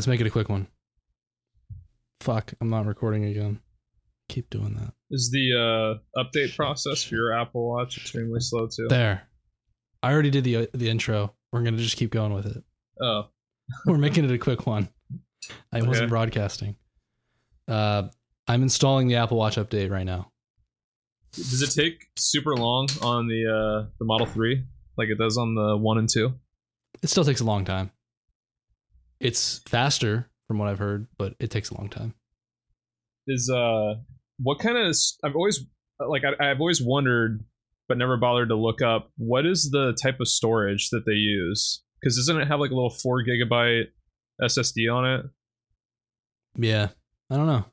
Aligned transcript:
let's 0.00 0.06
make 0.06 0.22
it 0.22 0.26
a 0.26 0.30
quick 0.30 0.48
one. 0.48 0.66
Fuck, 2.22 2.54
I'm 2.58 2.70
not 2.70 2.86
recording 2.86 3.26
again. 3.26 3.60
Keep 4.30 4.48
doing 4.48 4.74
that. 4.76 4.94
Is 5.10 5.30
the 5.30 5.98
uh, 6.16 6.22
update 6.24 6.56
process 6.56 7.02
for 7.04 7.16
your 7.16 7.34
Apple 7.38 7.68
Watch 7.68 7.98
extremely 7.98 8.40
slow 8.40 8.66
too? 8.66 8.86
There. 8.88 9.28
I 10.02 10.10
already 10.10 10.30
did 10.30 10.44
the 10.44 10.56
uh, 10.56 10.66
the 10.72 10.88
intro. 10.88 11.34
We're 11.52 11.62
gonna 11.64 11.76
just 11.76 11.98
keep 11.98 12.12
going 12.12 12.32
with 12.32 12.46
it. 12.46 12.64
Oh, 13.02 13.24
We're 13.86 13.98
making 13.98 14.24
it 14.24 14.30
a 14.30 14.38
quick 14.38 14.66
one. 14.66 14.88
I 15.70 15.80
Okay. 15.80 15.86
wasn't 15.86 16.08
broadcasting. 16.08 16.76
Uh, 17.68 18.04
I'm 18.48 18.62
installing 18.62 19.06
the 19.06 19.16
Apple 19.16 19.36
Watch 19.36 19.56
update 19.56 19.90
right 19.90 20.06
now. 20.06 20.30
does 21.34 21.60
it 21.60 21.78
take 21.78 22.06
super 22.16 22.56
long 22.56 22.88
on 23.02 23.26
the 23.28 23.44
uh, 23.84 23.90
the 23.98 24.06
Model 24.06 24.26
Three 24.26 24.64
like 24.96 25.08
it 25.10 25.18
does 25.18 25.36
on 25.36 25.54
the 25.54 25.76
one 25.76 25.98
and 25.98 26.08
two? 26.08 26.32
It 27.02 27.10
still 27.10 27.24
takes 27.24 27.40
a 27.42 27.44
long 27.44 27.66
time. 27.66 27.90
It's 29.20 29.58
faster 29.66 30.30
from 30.48 30.58
what 30.58 30.68
I've 30.68 30.78
heard, 30.78 31.06
but 31.18 31.34
it 31.38 31.50
takes 31.50 31.70
a 31.70 31.76
long 31.76 31.88
time. 31.88 32.14
Is 33.26 33.50
uh, 33.50 33.94
what 34.38 34.58
kind 34.58 34.76
of? 34.76 34.96
I've 35.22 35.36
always 35.36 35.64
like 36.00 36.22
I, 36.24 36.50
I've 36.50 36.60
always 36.60 36.82
wondered, 36.82 37.44
but 37.88 37.98
never 37.98 38.16
bothered 38.16 38.48
to 38.48 38.56
look 38.56 38.82
up 38.82 39.10
what 39.16 39.46
is 39.46 39.70
the 39.70 39.96
type 40.02 40.20
of 40.20 40.28
storage 40.28 40.90
that 40.90 41.04
they 41.06 41.12
use. 41.12 41.82
Because 42.00 42.16
doesn't 42.16 42.40
it 42.40 42.48
have 42.48 42.60
like 42.60 42.70
a 42.70 42.74
little 42.74 42.90
four 42.90 43.22
gigabyte 43.22 43.86
SSD 44.40 44.92
on 44.92 45.06
it? 45.06 45.26
Yeah, 46.56 46.88
I 47.30 47.36
don't 47.36 47.46
know. 47.46 47.66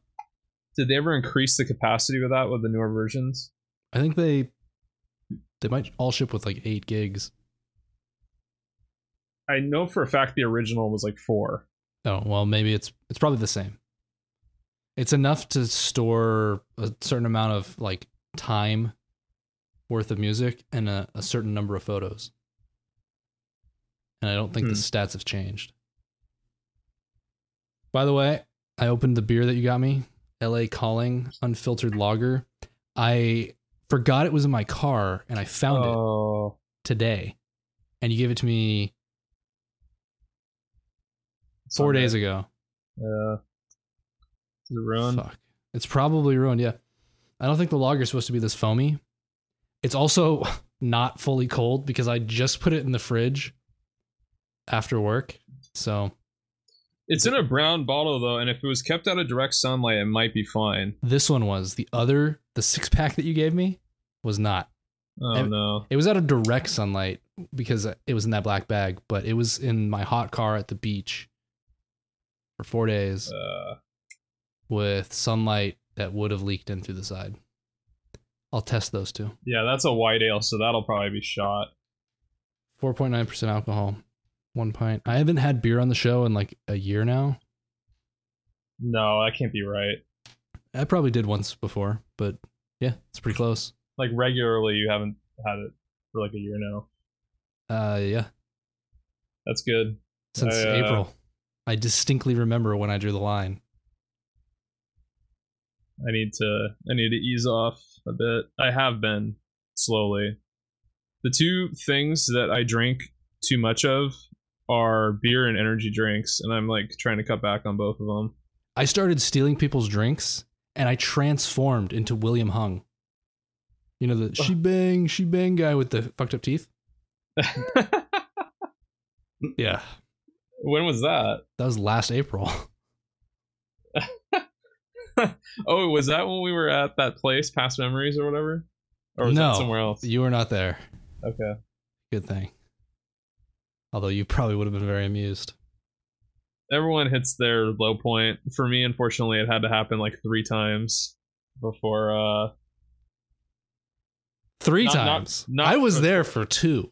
Did 0.75 0.89
they 0.89 0.97
ever 0.97 1.15
increase 1.15 1.57
the 1.57 1.65
capacity 1.65 2.19
with 2.19 2.31
that 2.31 2.49
with 2.49 2.61
the 2.61 2.69
newer 2.69 2.89
versions? 2.89 3.51
I 3.93 3.99
think 3.99 4.15
they 4.15 4.51
they 5.61 5.69
might 5.69 5.91
all 5.97 6.11
ship 6.11 6.33
with 6.33 6.45
like 6.45 6.61
eight 6.65 6.85
gigs. 6.85 7.31
I 9.49 9.59
know 9.59 9.87
for 9.87 10.03
a 10.03 10.07
fact 10.07 10.35
the 10.35 10.43
original 10.43 10.89
was 10.89 11.03
like 11.03 11.17
four. 11.17 11.65
Oh 12.05 12.21
well, 12.25 12.45
maybe 12.45 12.73
it's 12.73 12.91
it's 13.09 13.19
probably 13.19 13.39
the 13.39 13.47
same. 13.47 13.79
It's 14.95 15.13
enough 15.13 15.47
to 15.49 15.65
store 15.67 16.61
a 16.77 16.91
certain 17.01 17.25
amount 17.25 17.53
of 17.53 17.79
like 17.79 18.07
time 18.35 18.93
worth 19.89 20.11
of 20.11 20.17
music 20.17 20.63
and 20.71 20.89
a, 20.89 21.07
a 21.13 21.21
certain 21.21 21.53
number 21.53 21.75
of 21.75 21.83
photos. 21.83 22.31
And 24.21 24.29
I 24.29 24.33
don't 24.33 24.53
think 24.53 24.67
the 24.67 24.73
Hmm. 24.73 24.79
stats 24.79 25.13
have 25.13 25.23
changed. 25.23 25.71
By 27.93 28.05
the 28.05 28.13
way, 28.13 28.43
I 28.77 28.87
opened 28.87 29.15
the 29.15 29.21
beer 29.21 29.45
that 29.45 29.55
you 29.55 29.63
got 29.63 29.79
me, 29.79 30.03
LA 30.41 30.65
Calling 30.69 31.31
Unfiltered 31.41 31.95
Lager. 31.95 32.45
I 32.95 33.53
forgot 33.89 34.25
it 34.25 34.33
was 34.33 34.45
in 34.45 34.51
my 34.51 34.63
car 34.63 35.23
and 35.29 35.39
I 35.39 35.45
found 35.45 35.85
it 35.85 35.95
oh, 35.95 36.57
today. 36.83 37.37
And 38.01 38.11
you 38.11 38.17
gave 38.17 38.31
it 38.31 38.37
to 38.37 38.45
me 38.45 38.93
four 41.75 41.87
Sunday. 41.87 42.01
days 42.01 42.13
ago. 42.13 42.45
Yeah. 42.97 43.35
Is 44.69 44.77
it 44.77 44.79
ruined? 44.79 45.17
Fuck. 45.17 45.37
It's 45.73 45.85
probably 45.85 46.37
ruined, 46.37 46.61
yeah. 46.61 46.73
I 47.39 47.45
don't 47.45 47.57
think 47.57 47.69
the 47.69 47.77
lager 47.77 48.01
is 48.01 48.09
supposed 48.09 48.27
to 48.27 48.33
be 48.33 48.39
this 48.39 48.55
foamy. 48.55 48.99
It's 49.83 49.95
also 49.95 50.43
not 50.81 51.19
fully 51.19 51.47
cold 51.47 51.85
because 51.85 52.07
I 52.07 52.19
just 52.19 52.59
put 52.59 52.73
it 52.73 52.85
in 52.85 52.91
the 52.91 52.99
fridge 52.99 53.53
after 54.67 54.99
work. 54.99 55.37
So 55.73 56.11
It's 57.07 57.25
in 57.25 57.33
a 57.35 57.43
brown 57.43 57.85
bottle 57.85 58.19
though, 58.19 58.37
and 58.39 58.49
if 58.49 58.57
it 58.63 58.67
was 58.67 58.81
kept 58.81 59.07
out 59.07 59.17
of 59.19 59.27
direct 59.27 59.53
sunlight, 59.53 59.97
it 59.97 60.05
might 60.05 60.33
be 60.33 60.43
fine. 60.43 60.95
this 61.03 61.29
one 61.29 61.45
was. 61.45 61.75
The 61.75 61.87
other, 61.93 62.39
the 62.55 62.61
six 62.61 62.89
pack 62.89 63.15
that 63.15 63.25
you 63.25 63.33
gave 63.33 63.53
me, 63.53 63.79
was 64.23 64.39
not. 64.39 64.69
Oh 65.21 65.33
And- 65.33 65.51
no. 65.51 65.85
It 65.89 65.95
was 65.95 66.07
out 66.07 66.17
of 66.17 66.27
direct 66.27 66.69
sunlight 66.69 67.21
because 67.53 67.85
it 67.85 68.13
was 68.13 68.25
in 68.25 68.31
that 68.31 68.43
black 68.43 68.67
bag, 68.67 68.99
but 69.07 69.25
it 69.25 69.33
was 69.33 69.59
in 69.59 69.89
my 69.89 70.03
hot 70.03 70.31
car 70.31 70.55
at 70.57 70.67
the 70.67 70.75
beach 70.75 71.29
for 72.57 72.63
four 72.63 72.85
days 72.87 73.31
Uh, 73.31 73.75
with 74.69 75.13
sunlight 75.13 75.77
that 75.95 76.11
would 76.13 76.31
have 76.31 76.41
leaked 76.41 76.69
in 76.69 76.81
through 76.81 76.95
the 76.95 77.03
side. 77.03 77.35
I'll 78.51 78.61
test 78.61 78.91
those 78.91 79.11
two. 79.11 79.31
yeah, 79.45 79.63
that's 79.63 79.85
a 79.85 79.93
white 79.93 80.21
ale, 80.21 80.41
so 80.41 80.57
that'll 80.57 80.83
probably 80.83 81.09
be 81.11 81.21
shot. 81.21 81.67
4.9% 82.81 83.47
alcohol, 83.47 83.97
one 84.53 84.71
pint. 84.71 85.01
I 85.05 85.17
haven't 85.17 85.37
had 85.37 85.61
beer 85.61 85.79
on 85.79 85.89
the 85.89 85.95
show 85.95 86.25
in 86.25 86.33
like 86.33 86.57
a 86.67 86.75
year 86.75 87.03
now. 87.05 87.39
No, 88.79 89.23
that 89.25 89.35
can't 89.37 89.51
be 89.51 89.63
right. 89.63 89.97
I 90.73 90.83
probably 90.83 91.11
did 91.11 91.25
once 91.25 91.55
before, 91.55 92.01
but 92.17 92.37
yeah, 92.79 92.93
it's 93.09 93.19
pretty 93.19 93.35
close. 93.35 93.73
Like 93.97 94.11
regularly, 94.13 94.75
you 94.75 94.89
haven't 94.89 95.15
had 95.45 95.57
it 95.59 95.71
for 96.11 96.21
like 96.21 96.33
a 96.33 96.37
year 96.39 96.57
now. 96.59 96.87
Uh, 97.69 97.97
yeah, 97.99 98.25
That's 99.45 99.63
good. 99.63 99.97
since 100.35 100.55
I, 100.55 100.69
uh, 100.69 100.73
April. 100.75 101.13
I 101.67 101.75
distinctly 101.75 102.33
remember 102.33 102.75
when 102.75 102.89
I 102.89 102.97
drew 102.97 103.11
the 103.11 103.19
line. 103.19 103.61
I 105.99 106.11
need 106.11 106.31
to 106.33 106.67
I 106.89 106.93
need 106.93 107.09
to 107.09 107.15
ease 107.15 107.45
off 107.45 107.79
a 108.07 108.13
bit. 108.13 108.45
I 108.59 108.71
have 108.71 109.01
been 109.01 109.35
slowly. 109.75 110.37
The 111.23 111.33
two 111.35 111.69
things 111.85 112.27
that 112.27 112.49
I 112.51 112.63
drink 112.63 113.01
too 113.43 113.57
much 113.57 113.83
of 113.83 114.13
are 114.69 115.13
beer 115.21 115.47
and 115.47 115.57
energy 115.57 115.91
drinks, 115.91 116.39
and 116.41 116.53
I'm 116.53 116.67
like 116.67 116.91
trying 116.99 117.17
to 117.17 117.23
cut 117.23 117.41
back 117.41 117.65
on 117.65 117.77
both 117.77 117.99
of 117.99 118.07
them. 118.07 118.35
I 118.75 118.85
started 118.85 119.21
stealing 119.21 119.55
people's 119.55 119.89
drinks 119.89 120.45
and 120.75 120.87
I 120.87 120.95
transformed 120.95 121.91
into 121.91 122.15
William 122.15 122.49
Hung. 122.49 122.83
You 123.99 124.07
know, 124.07 124.15
the 124.15 124.35
she 124.35 124.53
bang, 124.53 125.07
she 125.07 125.25
bang 125.25 125.55
guy 125.55 125.73
with 125.73 125.89
the 125.89 126.13
fucked 126.17 126.33
up 126.33 126.41
teeth? 126.43 126.67
Yeah, 129.55 129.81
when 130.61 130.85
was 130.85 131.01
that? 131.01 131.41
that 131.57 131.65
was 131.65 131.77
last 131.77 132.11
April. 132.11 132.51
oh, 135.67 135.89
was 135.89 136.07
that 136.07 136.27
when 136.27 136.41
we 136.41 136.51
were 136.51 136.69
at 136.69 136.95
that 136.97 137.17
place, 137.17 137.49
Past 137.49 137.79
Memories 137.79 138.17
or 138.19 138.25
whatever? 138.25 138.65
Or 139.17 139.25
was 139.27 139.35
no, 139.35 139.49
that 139.49 139.55
somewhere 139.57 139.79
else? 139.79 140.03
You 140.03 140.21
were 140.21 140.29
not 140.29 140.49
there. 140.49 140.77
Okay. 141.25 141.53
Good 142.11 142.25
thing. 142.25 142.51
Although 143.93 144.09
you 144.09 144.25
probably 144.25 144.55
would 144.55 144.67
have 144.67 144.73
been 144.73 144.85
very 144.85 145.05
amused. 145.05 145.53
Everyone 146.71 147.09
hits 147.09 147.35
their 147.35 147.65
low 147.67 147.95
point. 147.95 148.39
For 148.55 148.67
me, 148.67 148.83
unfortunately, 148.83 149.39
it 149.39 149.47
had 149.47 149.61
to 149.63 149.69
happen 149.69 149.97
like 149.99 150.19
three 150.21 150.43
times 150.43 151.15
before 151.61 152.15
uh 152.15 152.49
Three 154.59 154.85
Not- 154.85 154.95
not- 154.95 155.05
times. 155.05 155.45
not 155.47 155.67
I 155.67 155.77
was 155.77 155.95
for- 155.97 156.01
there 156.01 156.23
for 156.23 156.45
two. 156.45 156.91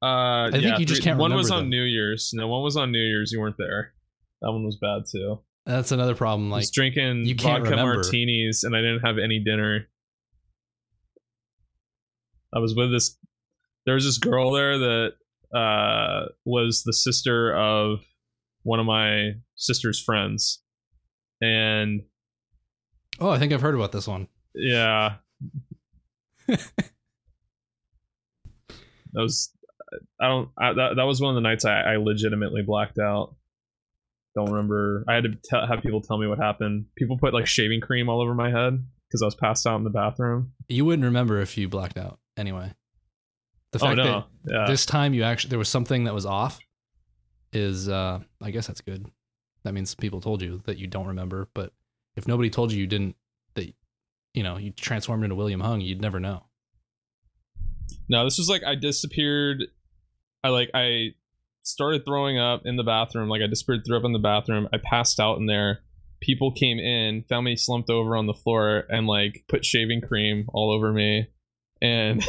Uh, 0.00 0.50
think 0.50 0.62
yeah, 0.64 0.78
you 0.78 0.86
just 0.86 1.00
three- 1.02 1.04
can't 1.10 1.18
One 1.18 1.34
was 1.34 1.50
on 1.50 1.62
them. 1.64 1.70
New 1.70 1.82
Year's. 1.82 2.30
No, 2.32 2.46
one 2.48 2.62
was 2.62 2.76
on 2.76 2.92
New 2.92 3.00
Year's. 3.02 3.32
You 3.32 3.40
weren't 3.40 3.56
there. 3.58 3.92
That 4.42 4.52
one 4.52 4.64
was 4.64 4.76
bad 4.76 5.02
too. 5.10 5.40
That's 5.66 5.90
another 5.92 6.14
problem. 6.14 6.50
Like 6.50 6.58
I 6.58 6.60
was 6.60 6.70
drinking 6.70 7.26
you 7.26 7.34
can't 7.34 7.58
vodka 7.64 7.70
remember. 7.70 7.94
martinis, 7.96 8.62
and 8.64 8.74
I 8.76 8.80
didn't 8.80 9.00
have 9.00 9.18
any 9.18 9.38
dinner. 9.40 9.88
I 12.54 12.60
was 12.60 12.74
with 12.74 12.90
this. 12.92 13.16
There 13.84 13.94
was 13.94 14.04
this 14.04 14.18
girl 14.18 14.52
there 14.52 14.78
that 14.78 15.12
uh, 15.54 16.26
was 16.44 16.82
the 16.84 16.92
sister 16.92 17.54
of 17.54 18.00
one 18.62 18.80
of 18.80 18.86
my 18.86 19.32
sister's 19.56 20.00
friends, 20.02 20.62
and 21.42 22.02
Oh, 23.20 23.30
I 23.30 23.38
think 23.38 23.52
I've 23.52 23.60
heard 23.60 23.74
about 23.74 23.92
this 23.92 24.06
one. 24.06 24.28
yeah, 24.54 25.16
that 26.48 26.60
was. 29.14 29.52
I 30.20 30.28
don't. 30.28 30.50
I, 30.58 30.72
that 30.72 30.96
that 30.96 31.04
was 31.04 31.20
one 31.20 31.30
of 31.30 31.34
the 31.34 31.48
nights 31.48 31.64
I, 31.64 31.80
I 31.80 31.96
legitimately 31.96 32.62
blacked 32.62 32.98
out. 32.98 33.34
Don't 34.34 34.50
remember. 34.50 35.04
I 35.08 35.14
had 35.14 35.24
to 35.50 35.66
have 35.66 35.82
people 35.82 36.00
tell 36.00 36.18
me 36.18 36.26
what 36.26 36.38
happened. 36.38 36.86
People 36.96 37.18
put 37.18 37.34
like 37.34 37.46
shaving 37.46 37.80
cream 37.80 38.08
all 38.08 38.20
over 38.20 38.34
my 38.34 38.50
head 38.50 38.84
because 39.08 39.22
I 39.22 39.24
was 39.24 39.34
passed 39.34 39.66
out 39.66 39.76
in 39.76 39.84
the 39.84 39.90
bathroom. 39.90 40.52
You 40.68 40.84
wouldn't 40.84 41.04
remember 41.04 41.40
if 41.40 41.56
you 41.56 41.68
blacked 41.68 41.96
out 41.98 42.18
anyway. 42.36 42.72
The 43.72 43.78
Oh 43.78 43.86
fact 43.86 43.96
no! 43.96 44.24
Yeah. 44.48 44.66
this 44.66 44.86
time 44.86 45.12
you 45.14 45.24
actually 45.24 45.50
there 45.50 45.58
was 45.58 45.68
something 45.68 46.04
that 46.04 46.14
was 46.14 46.24
off 46.26 46.58
is 47.52 47.88
uh 47.88 48.20
I 48.40 48.50
guess 48.50 48.66
that's 48.66 48.80
good. 48.80 49.06
That 49.64 49.74
means 49.74 49.94
people 49.94 50.20
told 50.20 50.40
you 50.42 50.62
that 50.66 50.78
you 50.78 50.86
don't 50.86 51.06
remember, 51.08 51.48
but 51.54 51.72
if 52.16 52.28
nobody 52.28 52.50
told 52.50 52.72
you 52.72 52.80
you 52.80 52.86
didn't 52.86 53.16
that 53.54 53.72
you 54.34 54.42
know, 54.42 54.56
you 54.56 54.70
transformed 54.70 55.24
into 55.24 55.34
William 55.34 55.60
Hung, 55.60 55.80
you'd 55.80 56.00
never 56.00 56.20
know. 56.20 56.44
No, 58.08 58.24
this 58.24 58.38
was 58.38 58.48
like 58.48 58.62
I 58.64 58.74
disappeared. 58.74 59.64
I 60.44 60.48
like 60.48 60.70
I 60.74 61.14
started 61.62 62.04
throwing 62.04 62.38
up 62.38 62.62
in 62.64 62.76
the 62.76 62.84
bathroom. 62.84 63.28
Like 63.28 63.42
I 63.42 63.46
disappeared, 63.46 63.82
threw 63.86 63.98
up 63.98 64.04
in 64.04 64.12
the 64.12 64.18
bathroom. 64.18 64.68
I 64.72 64.78
passed 64.78 65.20
out 65.20 65.38
in 65.38 65.46
there. 65.46 65.80
People 66.20 66.50
came 66.52 66.78
in, 66.78 67.24
found 67.28 67.44
me 67.44 67.56
slumped 67.56 67.90
over 67.90 68.16
on 68.16 68.26
the 68.26 68.34
floor, 68.34 68.84
and 68.88 69.06
like 69.06 69.44
put 69.48 69.64
shaving 69.64 70.00
cream 70.00 70.46
all 70.52 70.72
over 70.72 70.92
me. 70.92 71.28
And 71.80 72.24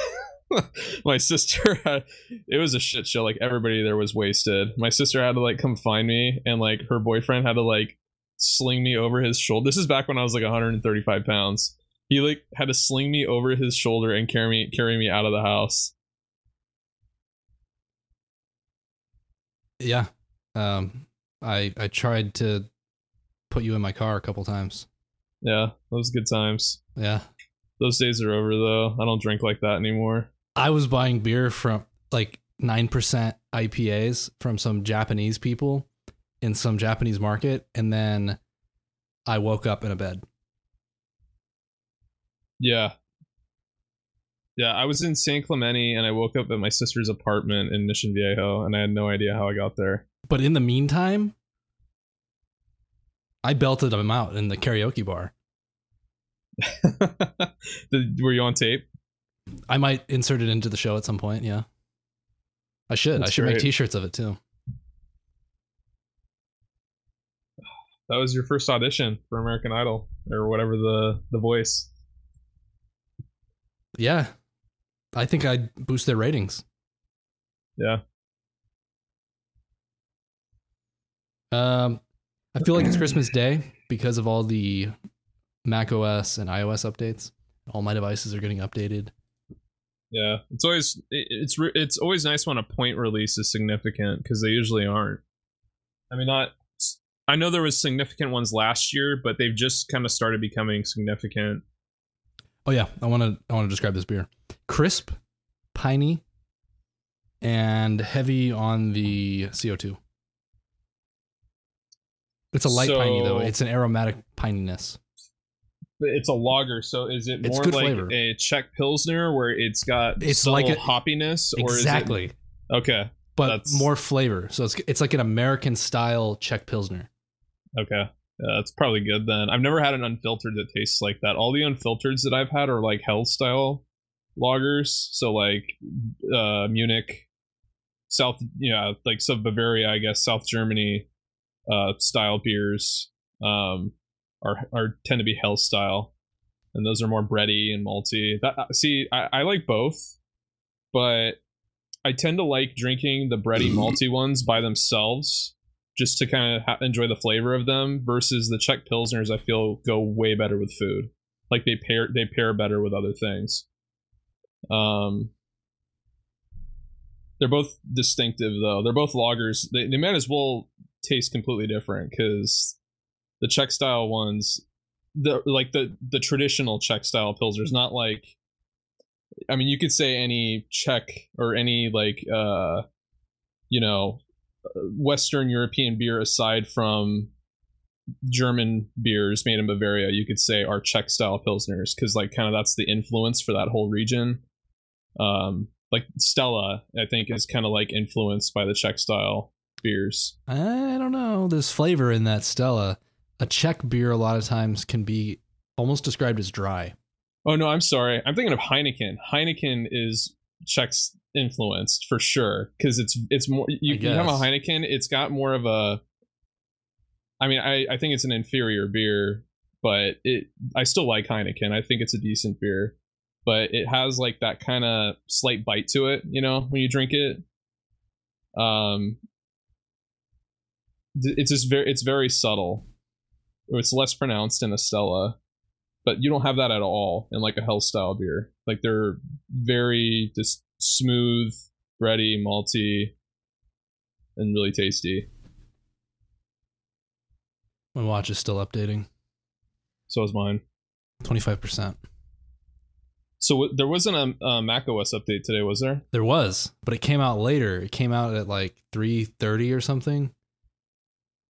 my 1.05 1.17
sister, 1.17 1.75
had, 1.85 2.03
it 2.47 2.57
was 2.57 2.73
a 2.73 2.79
shit 2.79 3.07
show. 3.07 3.23
Like 3.23 3.37
everybody 3.41 3.83
there 3.83 3.97
was 3.97 4.13
wasted. 4.13 4.69
My 4.77 4.89
sister 4.89 5.23
had 5.23 5.33
to 5.33 5.41
like 5.41 5.57
come 5.57 5.75
find 5.75 6.07
me, 6.07 6.41
and 6.45 6.59
like 6.59 6.81
her 6.89 6.99
boyfriend 6.99 7.47
had 7.47 7.53
to 7.53 7.61
like 7.61 7.97
sling 8.37 8.83
me 8.83 8.95
over 8.95 9.21
his 9.21 9.39
shoulder. 9.39 9.67
This 9.67 9.77
is 9.77 9.87
back 9.87 10.07
when 10.07 10.17
I 10.17 10.23
was 10.23 10.33
like 10.33 10.43
135 10.43 11.25
pounds. 11.25 11.75
He 12.09 12.21
like 12.21 12.43
had 12.55 12.67
to 12.67 12.73
sling 12.73 13.11
me 13.11 13.25
over 13.25 13.55
his 13.55 13.75
shoulder 13.75 14.13
and 14.13 14.27
carry 14.27 14.49
me 14.49 14.71
carry 14.71 14.97
me 14.97 15.09
out 15.09 15.25
of 15.25 15.31
the 15.31 15.41
house. 15.41 15.93
Yeah. 19.79 20.05
Um 20.55 21.05
I 21.41 21.73
I 21.77 21.87
tried 21.87 22.33
to 22.35 22.65
put 23.49 23.63
you 23.63 23.75
in 23.75 23.81
my 23.81 23.91
car 23.91 24.17
a 24.17 24.21
couple 24.21 24.43
times. 24.45 24.87
Yeah, 25.41 25.71
those 25.91 26.09
good 26.09 26.25
times. 26.31 26.81
Yeah. 26.95 27.21
Those 27.79 27.97
days 27.97 28.21
are 28.21 28.33
over 28.33 28.49
though. 28.49 28.95
I 28.99 29.05
don't 29.05 29.21
drink 29.21 29.41
like 29.41 29.61
that 29.61 29.77
anymore. 29.77 30.29
I 30.55 30.69
was 30.71 30.87
buying 30.87 31.19
beer 31.19 31.49
from 31.49 31.85
like 32.11 32.39
9% 32.61 33.33
IPAs 33.53 34.29
from 34.41 34.57
some 34.57 34.83
Japanese 34.83 35.37
people 35.37 35.87
in 36.41 36.53
some 36.53 36.77
Japanese 36.77 37.19
market 37.19 37.65
and 37.73 37.91
then 37.93 38.37
I 39.25 39.37
woke 39.37 39.65
up 39.65 39.85
in 39.85 39.91
a 39.91 39.95
bed. 39.95 40.21
Yeah. 42.59 42.93
Yeah, 44.59 44.73
I 44.73 44.83
was 44.83 45.01
in 45.01 45.15
San 45.15 45.41
Clemente 45.41 45.93
and 45.93 46.05
I 46.05 46.11
woke 46.11 46.35
up 46.35 46.51
at 46.51 46.59
my 46.59 46.67
sister's 46.67 47.07
apartment 47.07 47.73
in 47.73 47.87
Mission 47.87 48.13
Viejo 48.13 48.65
and 48.65 48.75
I 48.75 48.81
had 48.81 48.89
no 48.89 49.07
idea 49.07 49.33
how 49.33 49.47
I 49.47 49.53
got 49.53 49.77
there. 49.77 50.05
But 50.27 50.41
in 50.41 50.51
the 50.51 50.59
meantime, 50.59 51.33
I 53.41 53.53
belted 53.53 53.91
them 53.91 54.11
out 54.11 54.35
in 54.35 54.49
the 54.49 54.57
karaoke 54.57 55.05
bar. 55.05 55.33
Were 58.21 58.33
you 58.33 58.41
on 58.41 58.53
tape? 58.53 58.85
I 59.69 59.77
might 59.77 60.03
insert 60.09 60.41
it 60.41 60.49
into 60.49 60.67
the 60.67 60.75
show 60.75 60.97
at 60.97 61.05
some 61.05 61.17
point, 61.17 61.45
yeah. 61.45 61.63
I 62.89 62.95
should. 62.95 63.21
That's 63.21 63.29
I 63.29 63.31
should 63.31 63.45
make 63.45 63.59
t-shirts 63.59 63.95
of 63.95 64.03
it 64.03 64.11
too. 64.11 64.37
That 68.09 68.17
was 68.17 68.33
your 68.33 68.43
first 68.43 68.69
audition 68.69 69.19
for 69.29 69.39
American 69.39 69.71
Idol 69.71 70.09
or 70.29 70.49
whatever 70.49 70.75
the 70.75 71.21
the 71.31 71.39
voice. 71.39 71.89
Yeah. 73.97 74.27
I 75.15 75.25
think 75.25 75.45
I'd 75.45 75.73
boost 75.75 76.05
their 76.05 76.17
ratings. 76.17 76.63
Yeah. 77.77 77.99
Um, 81.51 81.99
I 82.55 82.59
feel 82.59 82.75
like 82.75 82.85
it's 82.85 82.97
Christmas 82.97 83.29
Day 83.29 83.73
because 83.89 84.17
of 84.17 84.27
all 84.27 84.43
the 84.43 84.89
Mac 85.65 85.91
OS 85.91 86.37
and 86.37 86.49
iOS 86.49 86.89
updates. 86.89 87.31
All 87.71 87.81
my 87.81 87.93
devices 87.93 88.33
are 88.33 88.39
getting 88.39 88.59
updated. 88.59 89.09
Yeah, 90.11 90.37
it's 90.49 90.65
always 90.65 90.99
it's 91.11 91.55
it's 91.75 91.97
always 91.99 92.25
nice 92.25 92.47
when 92.47 92.57
a 92.57 92.63
point 92.63 92.97
release 92.97 93.37
is 93.37 93.51
significant 93.51 94.23
because 94.23 94.41
they 94.41 94.49
usually 94.49 94.85
aren't. 94.85 95.19
I 96.11 96.15
mean, 96.15 96.27
not. 96.27 96.49
I 97.27 97.35
know 97.35 97.51
there 97.51 97.61
was 97.61 97.79
significant 97.79 98.31
ones 98.31 98.51
last 98.51 98.91
year, 98.91 99.19
but 99.23 99.37
they've 99.37 99.55
just 99.55 99.87
kind 99.87 100.05
of 100.05 100.11
started 100.11 100.41
becoming 100.41 100.83
significant. 100.83 101.61
Oh 102.65 102.71
yeah, 102.71 102.87
I 103.03 103.05
want 103.05 103.21
to 103.21 103.37
I 103.49 103.53
want 103.53 103.65
to 103.65 103.69
describe 103.69 103.93
this 103.93 104.05
beer. 104.05 104.27
Crisp, 104.69 105.11
piney, 105.73 106.23
and 107.41 107.99
heavy 107.99 108.51
on 108.51 108.93
the 108.93 109.47
CO2. 109.47 109.97
It's 112.53 112.65
a 112.65 112.69
light 112.69 112.89
piney 112.89 113.23
though. 113.23 113.39
It's 113.39 113.61
an 113.61 113.67
aromatic 113.67 114.15
pininess. 114.37 114.99
It's 116.01 116.29
a 116.29 116.33
lager, 116.33 116.81
so 116.81 117.07
is 117.07 117.27
it 117.27 117.45
more 117.45 117.63
like 117.63 117.73
flavor. 117.73 118.07
a 118.11 118.33
Czech 118.35 118.73
pilsner 118.73 119.35
where 119.35 119.49
it's 119.49 119.83
got 119.83 120.23
It's 120.23 120.45
like 120.47 120.69
a- 120.69 120.75
hoppiness, 120.75 121.51
or 121.61 121.73
Exactly. 121.73 122.25
is 122.25 122.31
it 122.31 122.73
okay? 122.75 123.11
but 123.35 123.47
that's- 123.47 123.73
more 123.73 123.95
flavor. 123.95 124.47
So 124.51 124.63
it's 124.65 124.75
it's 124.87 125.01
like 125.01 125.13
an 125.15 125.19
American 125.19 125.75
style 125.75 126.35
Czech 126.35 126.65
pilsner. 126.67 127.09
Okay. 127.77 128.03
Yeah, 128.39 128.55
that's 128.57 128.71
probably 128.71 129.01
good 129.01 129.25
then. 129.25 129.49
I've 129.49 129.61
never 129.61 129.81
had 129.83 129.93
an 129.95 130.03
unfiltered 130.03 130.53
that 130.55 130.67
tastes 130.75 131.01
like 131.01 131.19
that. 131.21 131.35
All 131.35 131.51
the 131.51 131.61
unfiltereds 131.61 132.21
that 132.23 132.33
I've 132.33 132.49
had 132.51 132.69
are 132.69 132.81
like 132.81 133.01
Helles 133.03 133.33
style 133.33 133.83
lagers. 134.37 135.09
So 135.11 135.33
like 135.33 135.63
uh 136.33 136.67
Munich, 136.67 137.27
South 138.07 138.39
yeah, 138.59 138.93
like 139.05 139.21
so 139.21 139.35
Bavaria, 139.35 139.89
I 139.89 139.99
guess, 139.99 140.23
South 140.23 140.45
Germany 140.47 141.07
uh 141.71 141.93
style 141.99 142.39
beers 142.43 143.11
um 143.43 143.93
are 144.43 144.67
are 144.73 144.97
tend 145.05 145.19
to 145.19 145.25
be 145.25 145.37
Helles 145.39 145.65
style. 145.65 146.13
And 146.75 146.85
those 146.85 147.01
are 147.01 147.07
more 147.07 147.23
bready 147.23 147.73
and 147.73 147.85
malty. 147.85 148.35
That 148.41 148.57
uh, 148.57 148.65
see, 148.73 149.07
I, 149.11 149.27
I 149.33 149.41
like 149.41 149.65
both, 149.65 149.97
but 150.93 151.31
I 152.05 152.11
tend 152.11 152.37
to 152.37 152.43
like 152.43 152.75
drinking 152.75 153.29
the 153.29 153.37
bready 153.37 153.71
malty 153.71 154.09
ones 154.09 154.43
by 154.43 154.61
themselves 154.61 155.55
just 155.97 156.17
to 156.19 156.27
kind 156.27 156.55
of 156.55 156.61
ha- 156.65 156.77
enjoy 156.81 157.07
the 157.07 157.15
flavor 157.15 157.53
of 157.53 157.65
them 157.65 158.01
versus 158.05 158.49
the 158.49 158.57
Czech 158.57 158.85
pilsners. 158.89 159.29
I 159.29 159.37
feel 159.37 159.81
go 159.85 159.99
way 159.99 160.35
better 160.35 160.57
with 160.57 160.73
food. 160.79 161.09
Like 161.51 161.65
they 161.65 161.75
pair 161.75 162.07
they 162.13 162.25
pair 162.25 162.53
better 162.53 162.81
with 162.81 162.93
other 162.93 163.13
things. 163.13 163.65
Um, 164.69 165.29
they're 167.39 167.49
both 167.49 167.77
distinctive 167.91 168.51
though. 168.61 168.81
They're 168.83 168.93
both 168.93 169.13
lagers. 169.13 169.67
They 169.71 169.87
they 169.87 169.97
might 169.97 170.15
as 170.15 170.27
well 170.29 170.69
taste 171.03 171.31
completely 171.31 171.67
different 171.67 172.11
because 172.11 172.77
the 173.41 173.47
Czech 173.47 173.71
style 173.71 174.09
ones, 174.09 174.59
the 175.15 175.41
like 175.45 175.71
the 175.71 175.95
the 176.07 176.19
traditional 176.19 176.79
Czech 176.79 177.05
style 177.05 177.35
pilsners, 177.39 177.71
not 177.71 177.93
like. 177.93 178.25
I 179.49 179.55
mean, 179.55 179.67
you 179.67 179.77
could 179.77 179.91
say 179.91 180.17
any 180.17 180.67
Czech 180.69 181.07
or 181.37 181.55
any 181.55 181.89
like 181.93 182.25
uh, 182.33 182.81
you 183.69 183.79
know, 183.79 184.19
Western 184.75 185.49
European 185.49 185.97
beer 185.97 186.19
aside 186.19 186.67
from 186.67 187.29
German 188.29 188.89
beers 189.01 189.43
made 189.45 189.59
in 189.59 189.67
Bavaria, 189.67 190.09
you 190.09 190.25
could 190.25 190.39
say 190.39 190.63
are 190.63 190.81
Czech 190.81 191.09
style 191.09 191.41
pilsners 191.45 191.95
because 191.95 192.15
like 192.15 192.31
kind 192.35 192.47
of 192.47 192.57
that's 192.57 192.75
the 192.75 192.89
influence 192.89 193.41
for 193.41 193.53
that 193.53 193.69
whole 193.69 193.89
region. 193.89 194.41
Um, 195.19 195.67
like 195.91 196.05
Stella, 196.17 196.83
I 196.97 197.05
think 197.09 197.29
is 197.31 197.45
kind 197.45 197.65
of 197.65 197.71
like 197.71 197.91
influenced 197.91 198.53
by 198.53 198.65
the 198.65 198.73
Czech 198.73 198.99
style 198.99 199.53
beers. 199.81 200.37
I 200.47 200.97
don't 200.97 201.11
know. 201.11 201.47
There's 201.47 201.71
flavor 201.71 202.11
in 202.11 202.25
that 202.25 202.43
Stella. 202.43 202.97
A 203.39 203.45
Czech 203.45 203.87
beer 203.87 204.11
a 204.11 204.17
lot 204.17 204.37
of 204.37 204.43
times 204.43 204.85
can 204.85 205.03
be 205.03 205.41
almost 205.77 206.03
described 206.03 206.39
as 206.39 206.51
dry. 206.51 206.93
Oh 207.45 207.55
no, 207.55 207.67
I'm 207.69 207.81
sorry. 207.81 208.21
I'm 208.25 208.35
thinking 208.35 208.53
of 208.53 208.59
Heineken. 208.59 209.15
Heineken 209.31 209.87
is 209.91 210.35
Czech's 210.67 211.17
influenced 211.35 212.05
for 212.07 212.19
sure 212.19 212.71
because 212.77 212.99
it's 212.99 213.17
it's 213.29 213.49
more. 213.49 213.65
You, 213.67 213.95
you 213.95 214.09
have 214.09 214.27
a. 214.27 214.31
Heineken. 214.31 214.83
It's 214.83 215.07
got 215.07 215.31
more 215.31 215.53
of 215.53 215.65
a. 215.65 216.01
I 217.41 217.47
mean, 217.47 217.59
I 217.59 217.87
I 217.89 217.97
think 217.97 218.13
it's 218.13 218.25
an 218.25 218.31
inferior 218.31 218.87
beer, 218.87 219.45
but 219.81 220.17
it 220.23 220.47
I 220.75 220.83
still 220.83 221.07
like 221.07 221.27
Heineken. 221.27 221.71
I 221.71 221.81
think 221.81 222.01
it's 222.01 222.13
a 222.13 222.19
decent 222.19 222.59
beer, 222.59 222.95
but 223.49 223.73
it 223.73 223.87
has 223.87 224.19
like 224.19 224.41
that 224.41 224.59
kind 224.59 224.85
of 224.85 225.15
slight 225.27 225.65
bite 225.65 225.87
to 225.87 226.07
it. 226.07 226.21
You 226.29 226.41
know, 226.41 226.67
when 226.69 226.81
you 226.81 226.89
drink 226.89 227.11
it. 227.13 227.37
Um. 228.59 229.17
It's 231.21 231.51
just 231.51 231.69
very 231.69 231.89
it's 231.89 232.03
very 232.03 232.29
subtle. 232.29 232.85
It's 233.69 233.91
less 233.91 234.13
pronounced 234.13 234.61
in 234.63 234.71
a 234.71 234.77
Stella 234.77 235.39
but 236.05 236.23
you 236.23 236.29
don't 236.29 236.41
have 236.41 236.55
that 236.55 236.71
at 236.71 236.81
all 236.81 237.27
in 237.31 237.39
like 237.39 237.57
a 237.57 237.61
Helles 237.61 237.87
style 237.87 238.15
beer. 238.15 238.51
Like 238.65 238.79
they're 238.81 239.17
very 239.51 240.31
just 240.35 240.63
smooth, 240.79 241.53
bready, 242.01 242.43
malty, 242.43 243.15
and 244.37 244.53
really 244.55 244.71
tasty. 244.71 245.27
My 247.93 248.03
watch 248.03 248.29
is 248.29 248.39
still 248.39 248.65
updating. 248.65 249.05
So 250.07 250.23
is 250.23 250.33
mine. 250.33 250.61
25%. 251.23 251.95
So 253.39 253.55
w- 253.55 253.75
there 253.75 253.87
wasn't 253.87 254.17
a, 254.17 254.45
a 254.45 254.61
Mac 254.61 254.87
OS 254.87 255.13
update 255.13 255.43
today, 255.43 255.61
was 255.61 255.79
there? 255.79 256.01
There 256.11 256.23
was, 256.23 256.71
but 256.83 256.93
it 256.93 257.01
came 257.01 257.21
out 257.21 257.39
later. 257.39 257.81
It 257.81 257.91
came 257.91 258.11
out 258.11 258.35
at 258.35 258.47
like 258.47 258.75
3:30 258.91 259.75
or 259.75 259.81
something. 259.81 260.31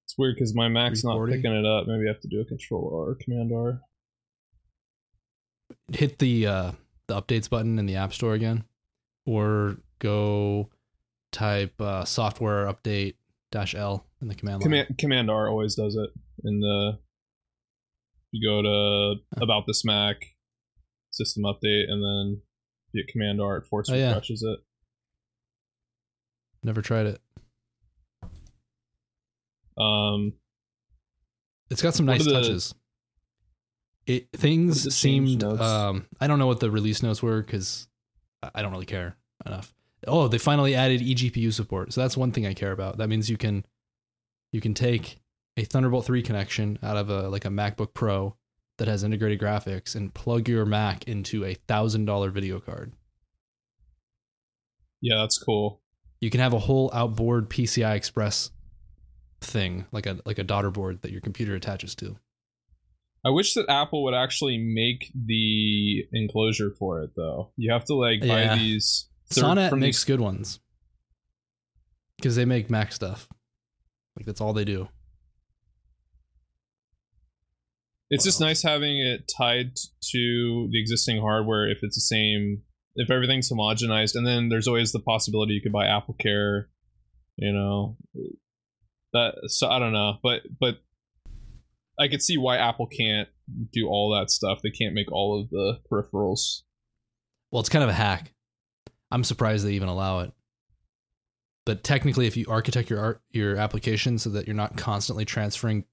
It's 0.06 0.18
weird 0.18 0.36
because 0.36 0.56
my 0.56 0.70
Mac's 0.70 1.04
not 1.04 1.28
picking 1.28 1.54
it 1.54 1.66
up. 1.66 1.88
Maybe 1.88 2.06
I 2.06 2.14
have 2.14 2.22
to 2.22 2.28
do 2.28 2.42
a 2.42 2.46
Control 2.46 3.06
R, 3.10 3.16
Command 3.16 3.52
R. 3.54 3.82
Hit 5.92 6.20
the 6.20 6.48
uh 6.48 6.72
the 7.08 7.20
updates 7.20 7.50
button 7.50 7.80
in 7.80 7.86
the 7.86 7.96
App 7.96 8.14
Store 8.14 8.34
again 8.34 8.64
or 9.26 9.78
go 10.00 10.70
type 11.32 11.80
uh, 11.82 12.06
software 12.06 12.66
update 12.66 13.16
dash 13.52 13.76
L 13.76 14.06
in 14.22 14.28
the 14.28 14.36
command 14.36 14.62
line. 14.62 14.64
Command 14.64 14.98
Command 14.98 15.30
R 15.30 15.50
always 15.50 15.76
does 15.76 15.96
it. 15.96 16.10
In 16.44 16.60
the 16.60 17.00
you 18.32 18.48
go 18.48 18.62
to 18.62 19.42
about 19.42 19.66
this 19.68 19.84
Mac 19.84 20.18
system 21.12 21.44
update, 21.44 21.90
and 21.90 22.04
then 22.04 22.42
get 22.94 23.08
Command 23.08 23.42
R. 23.42 23.58
It 23.58 23.66
force 23.68 23.90
Oh, 23.90 23.96
yeah. 23.96 24.10
refreshes 24.10 24.44
it. 24.44 24.60
Never 26.64 26.82
tried 26.82 27.06
it. 27.08 27.22
Um, 29.78 30.34
It's 31.70 31.82
got 31.82 31.94
some 31.94 32.06
nice 32.06 32.26
the- 32.26 32.32
touches. 32.34 32.76
It 34.06 34.30
things 34.32 34.86
the 34.86 34.92
seemed. 34.92 35.44
Um, 35.44 36.08
I 36.20 36.26
don't 36.28 36.40
know 36.40 36.48
what 36.48 36.60
the 36.60 36.72
release 36.72 37.04
notes 37.04 37.22
were 37.22 37.42
because 37.44 37.88
I 38.42 38.64
don't 38.64 38.72
really 38.72 38.88
care 38.88 39.16
enough. 39.46 39.72
Oh, 40.08 40.28
they 40.28 40.40
finally 40.40 40.74
added 40.74 41.02
eGPU 41.02 41.54
support, 41.54 41.94
so 41.94 42.02
that's 42.02 42.18
one 42.18 42.32
thing 42.32 42.48
I 42.48 42.56
care 42.56 42.72
about. 42.72 42.98
That 42.98 43.08
means 43.08 43.30
you 43.30 43.38
can 43.38 43.66
you 44.52 44.62
can 44.62 44.74
take 44.74 45.20
a 45.58 45.64
Thunderbolt 45.64 46.06
three 46.06 46.24
connection 46.24 46.80
out 46.82 46.98
of 46.98 47.10
a 47.12 47.30
like 47.30 47.46
a 47.46 47.50
MacBook 47.50 47.94
Pro 47.94 48.36
that 48.80 48.88
has 48.90 49.04
integrated 49.04 49.40
graphics 49.40 49.96
and 49.96 50.14
plug 50.14 50.50
your 50.50 50.66
Mac 50.66 51.08
into 51.08 51.46
a 51.46 51.54
thousand 51.54 52.06
dollar 52.06 52.30
video 52.32 52.60
card. 52.60 52.92
yeah, 55.02 55.18
that's 55.22 55.38
cool. 55.38 55.82
You 56.20 56.30
can 56.30 56.42
have 56.42 56.54
a 56.54 56.60
whole 56.60 56.90
outboard 56.94 57.50
PCI 57.50 57.96
Express 57.96 58.52
thing, 59.42 59.86
like 59.92 60.06
a 60.06 60.20
like 60.26 60.40
a 60.40 60.44
daughter 60.44 60.72
board 60.72 61.02
that 61.04 61.12
your 61.12 61.22
computer 61.22 61.56
attaches 61.56 61.96
to. 61.96 62.18
I 63.26 63.30
wish 63.30 63.54
that 63.54 63.70
Apple 63.70 64.04
would 64.06 64.14
actually 64.14 64.58
make 64.58 65.12
the 65.14 66.06
enclosure 66.14 66.72
for 66.78 67.02
it 67.04 67.12
though. 67.16 67.52
You 67.58 67.72
have 67.72 67.86
to 67.86 67.94
like 67.96 68.22
buy 68.22 68.44
Yeah. 68.44 68.56
these 68.58 69.08
Sonnet 69.30 69.74
makes 69.78 69.98
these- 70.00 70.04
good 70.06 70.20
ones 70.22 70.60
because 72.18 72.36
they 72.36 72.46
make 72.46 72.70
Mac 72.70 72.92
stuff. 72.92 73.30
Like 74.18 74.26
that's 74.26 74.42
all 74.42 74.54
they 74.54 74.66
do. 74.66 74.90
It's 78.10 78.24
just 78.24 78.40
nice 78.40 78.64
having 78.64 78.98
it 79.00 79.32
tied 79.38 79.76
to 80.12 80.68
the 80.72 80.80
existing 80.80 81.22
hardware 81.22 81.70
if 81.70 81.80
it's 81.84 81.96
the 81.96 82.02
same 82.02 82.64
if 82.96 83.12
everything's 83.12 83.52
homogenized 83.52 84.16
and 84.16 84.26
then 84.26 84.50
there's 84.50 84.68
always 84.68 84.92
the 84.92 85.00
possibility 85.00 85.54
you 85.54 85.62
could 85.62 85.72
buy 85.72 85.86
Apple 85.86 86.16
Care, 86.16 86.70
you 87.38 87.54
know. 87.54 87.98
That 89.14 89.36
so 89.48 89.70
I 89.70 89.80
don't 89.80 89.94
know, 89.94 90.18
but 90.22 90.42
but 90.60 90.80
I 92.00 92.08
could 92.08 92.22
see 92.22 92.38
why 92.38 92.58
Apple 92.58 92.88
can't 92.88 93.28
do 93.72 93.88
all 93.88 94.16
that 94.16 94.32
stuff. 94.32 94.62
They 94.62 94.70
can't 94.70 94.94
make 94.94 95.12
all 95.12 95.40
of 95.40 95.50
the 95.50 95.80
peripherals. 95.92 96.62
Well, 97.52 97.60
it's 97.60 97.70
kind 97.70 97.84
of 97.84 97.90
a 97.90 97.94
hack. 97.94 98.34
I'm 99.12 99.24
surprised 99.24 99.66
they 99.66 99.74
even 99.74 99.90
allow 99.90 100.20
it. 100.20 100.32
But 101.66 101.84
technically, 101.84 102.28
if 102.28 102.38
you 102.38 102.46
architect 102.48 102.90
your 102.90 103.00
art, 103.00 103.22
your 103.32 103.58
application 103.58 104.18
so 104.18 104.30
that 104.32 104.48
you're 104.48 104.56
not 104.56 104.78
constantly 104.78 105.26
transferring 105.26 105.86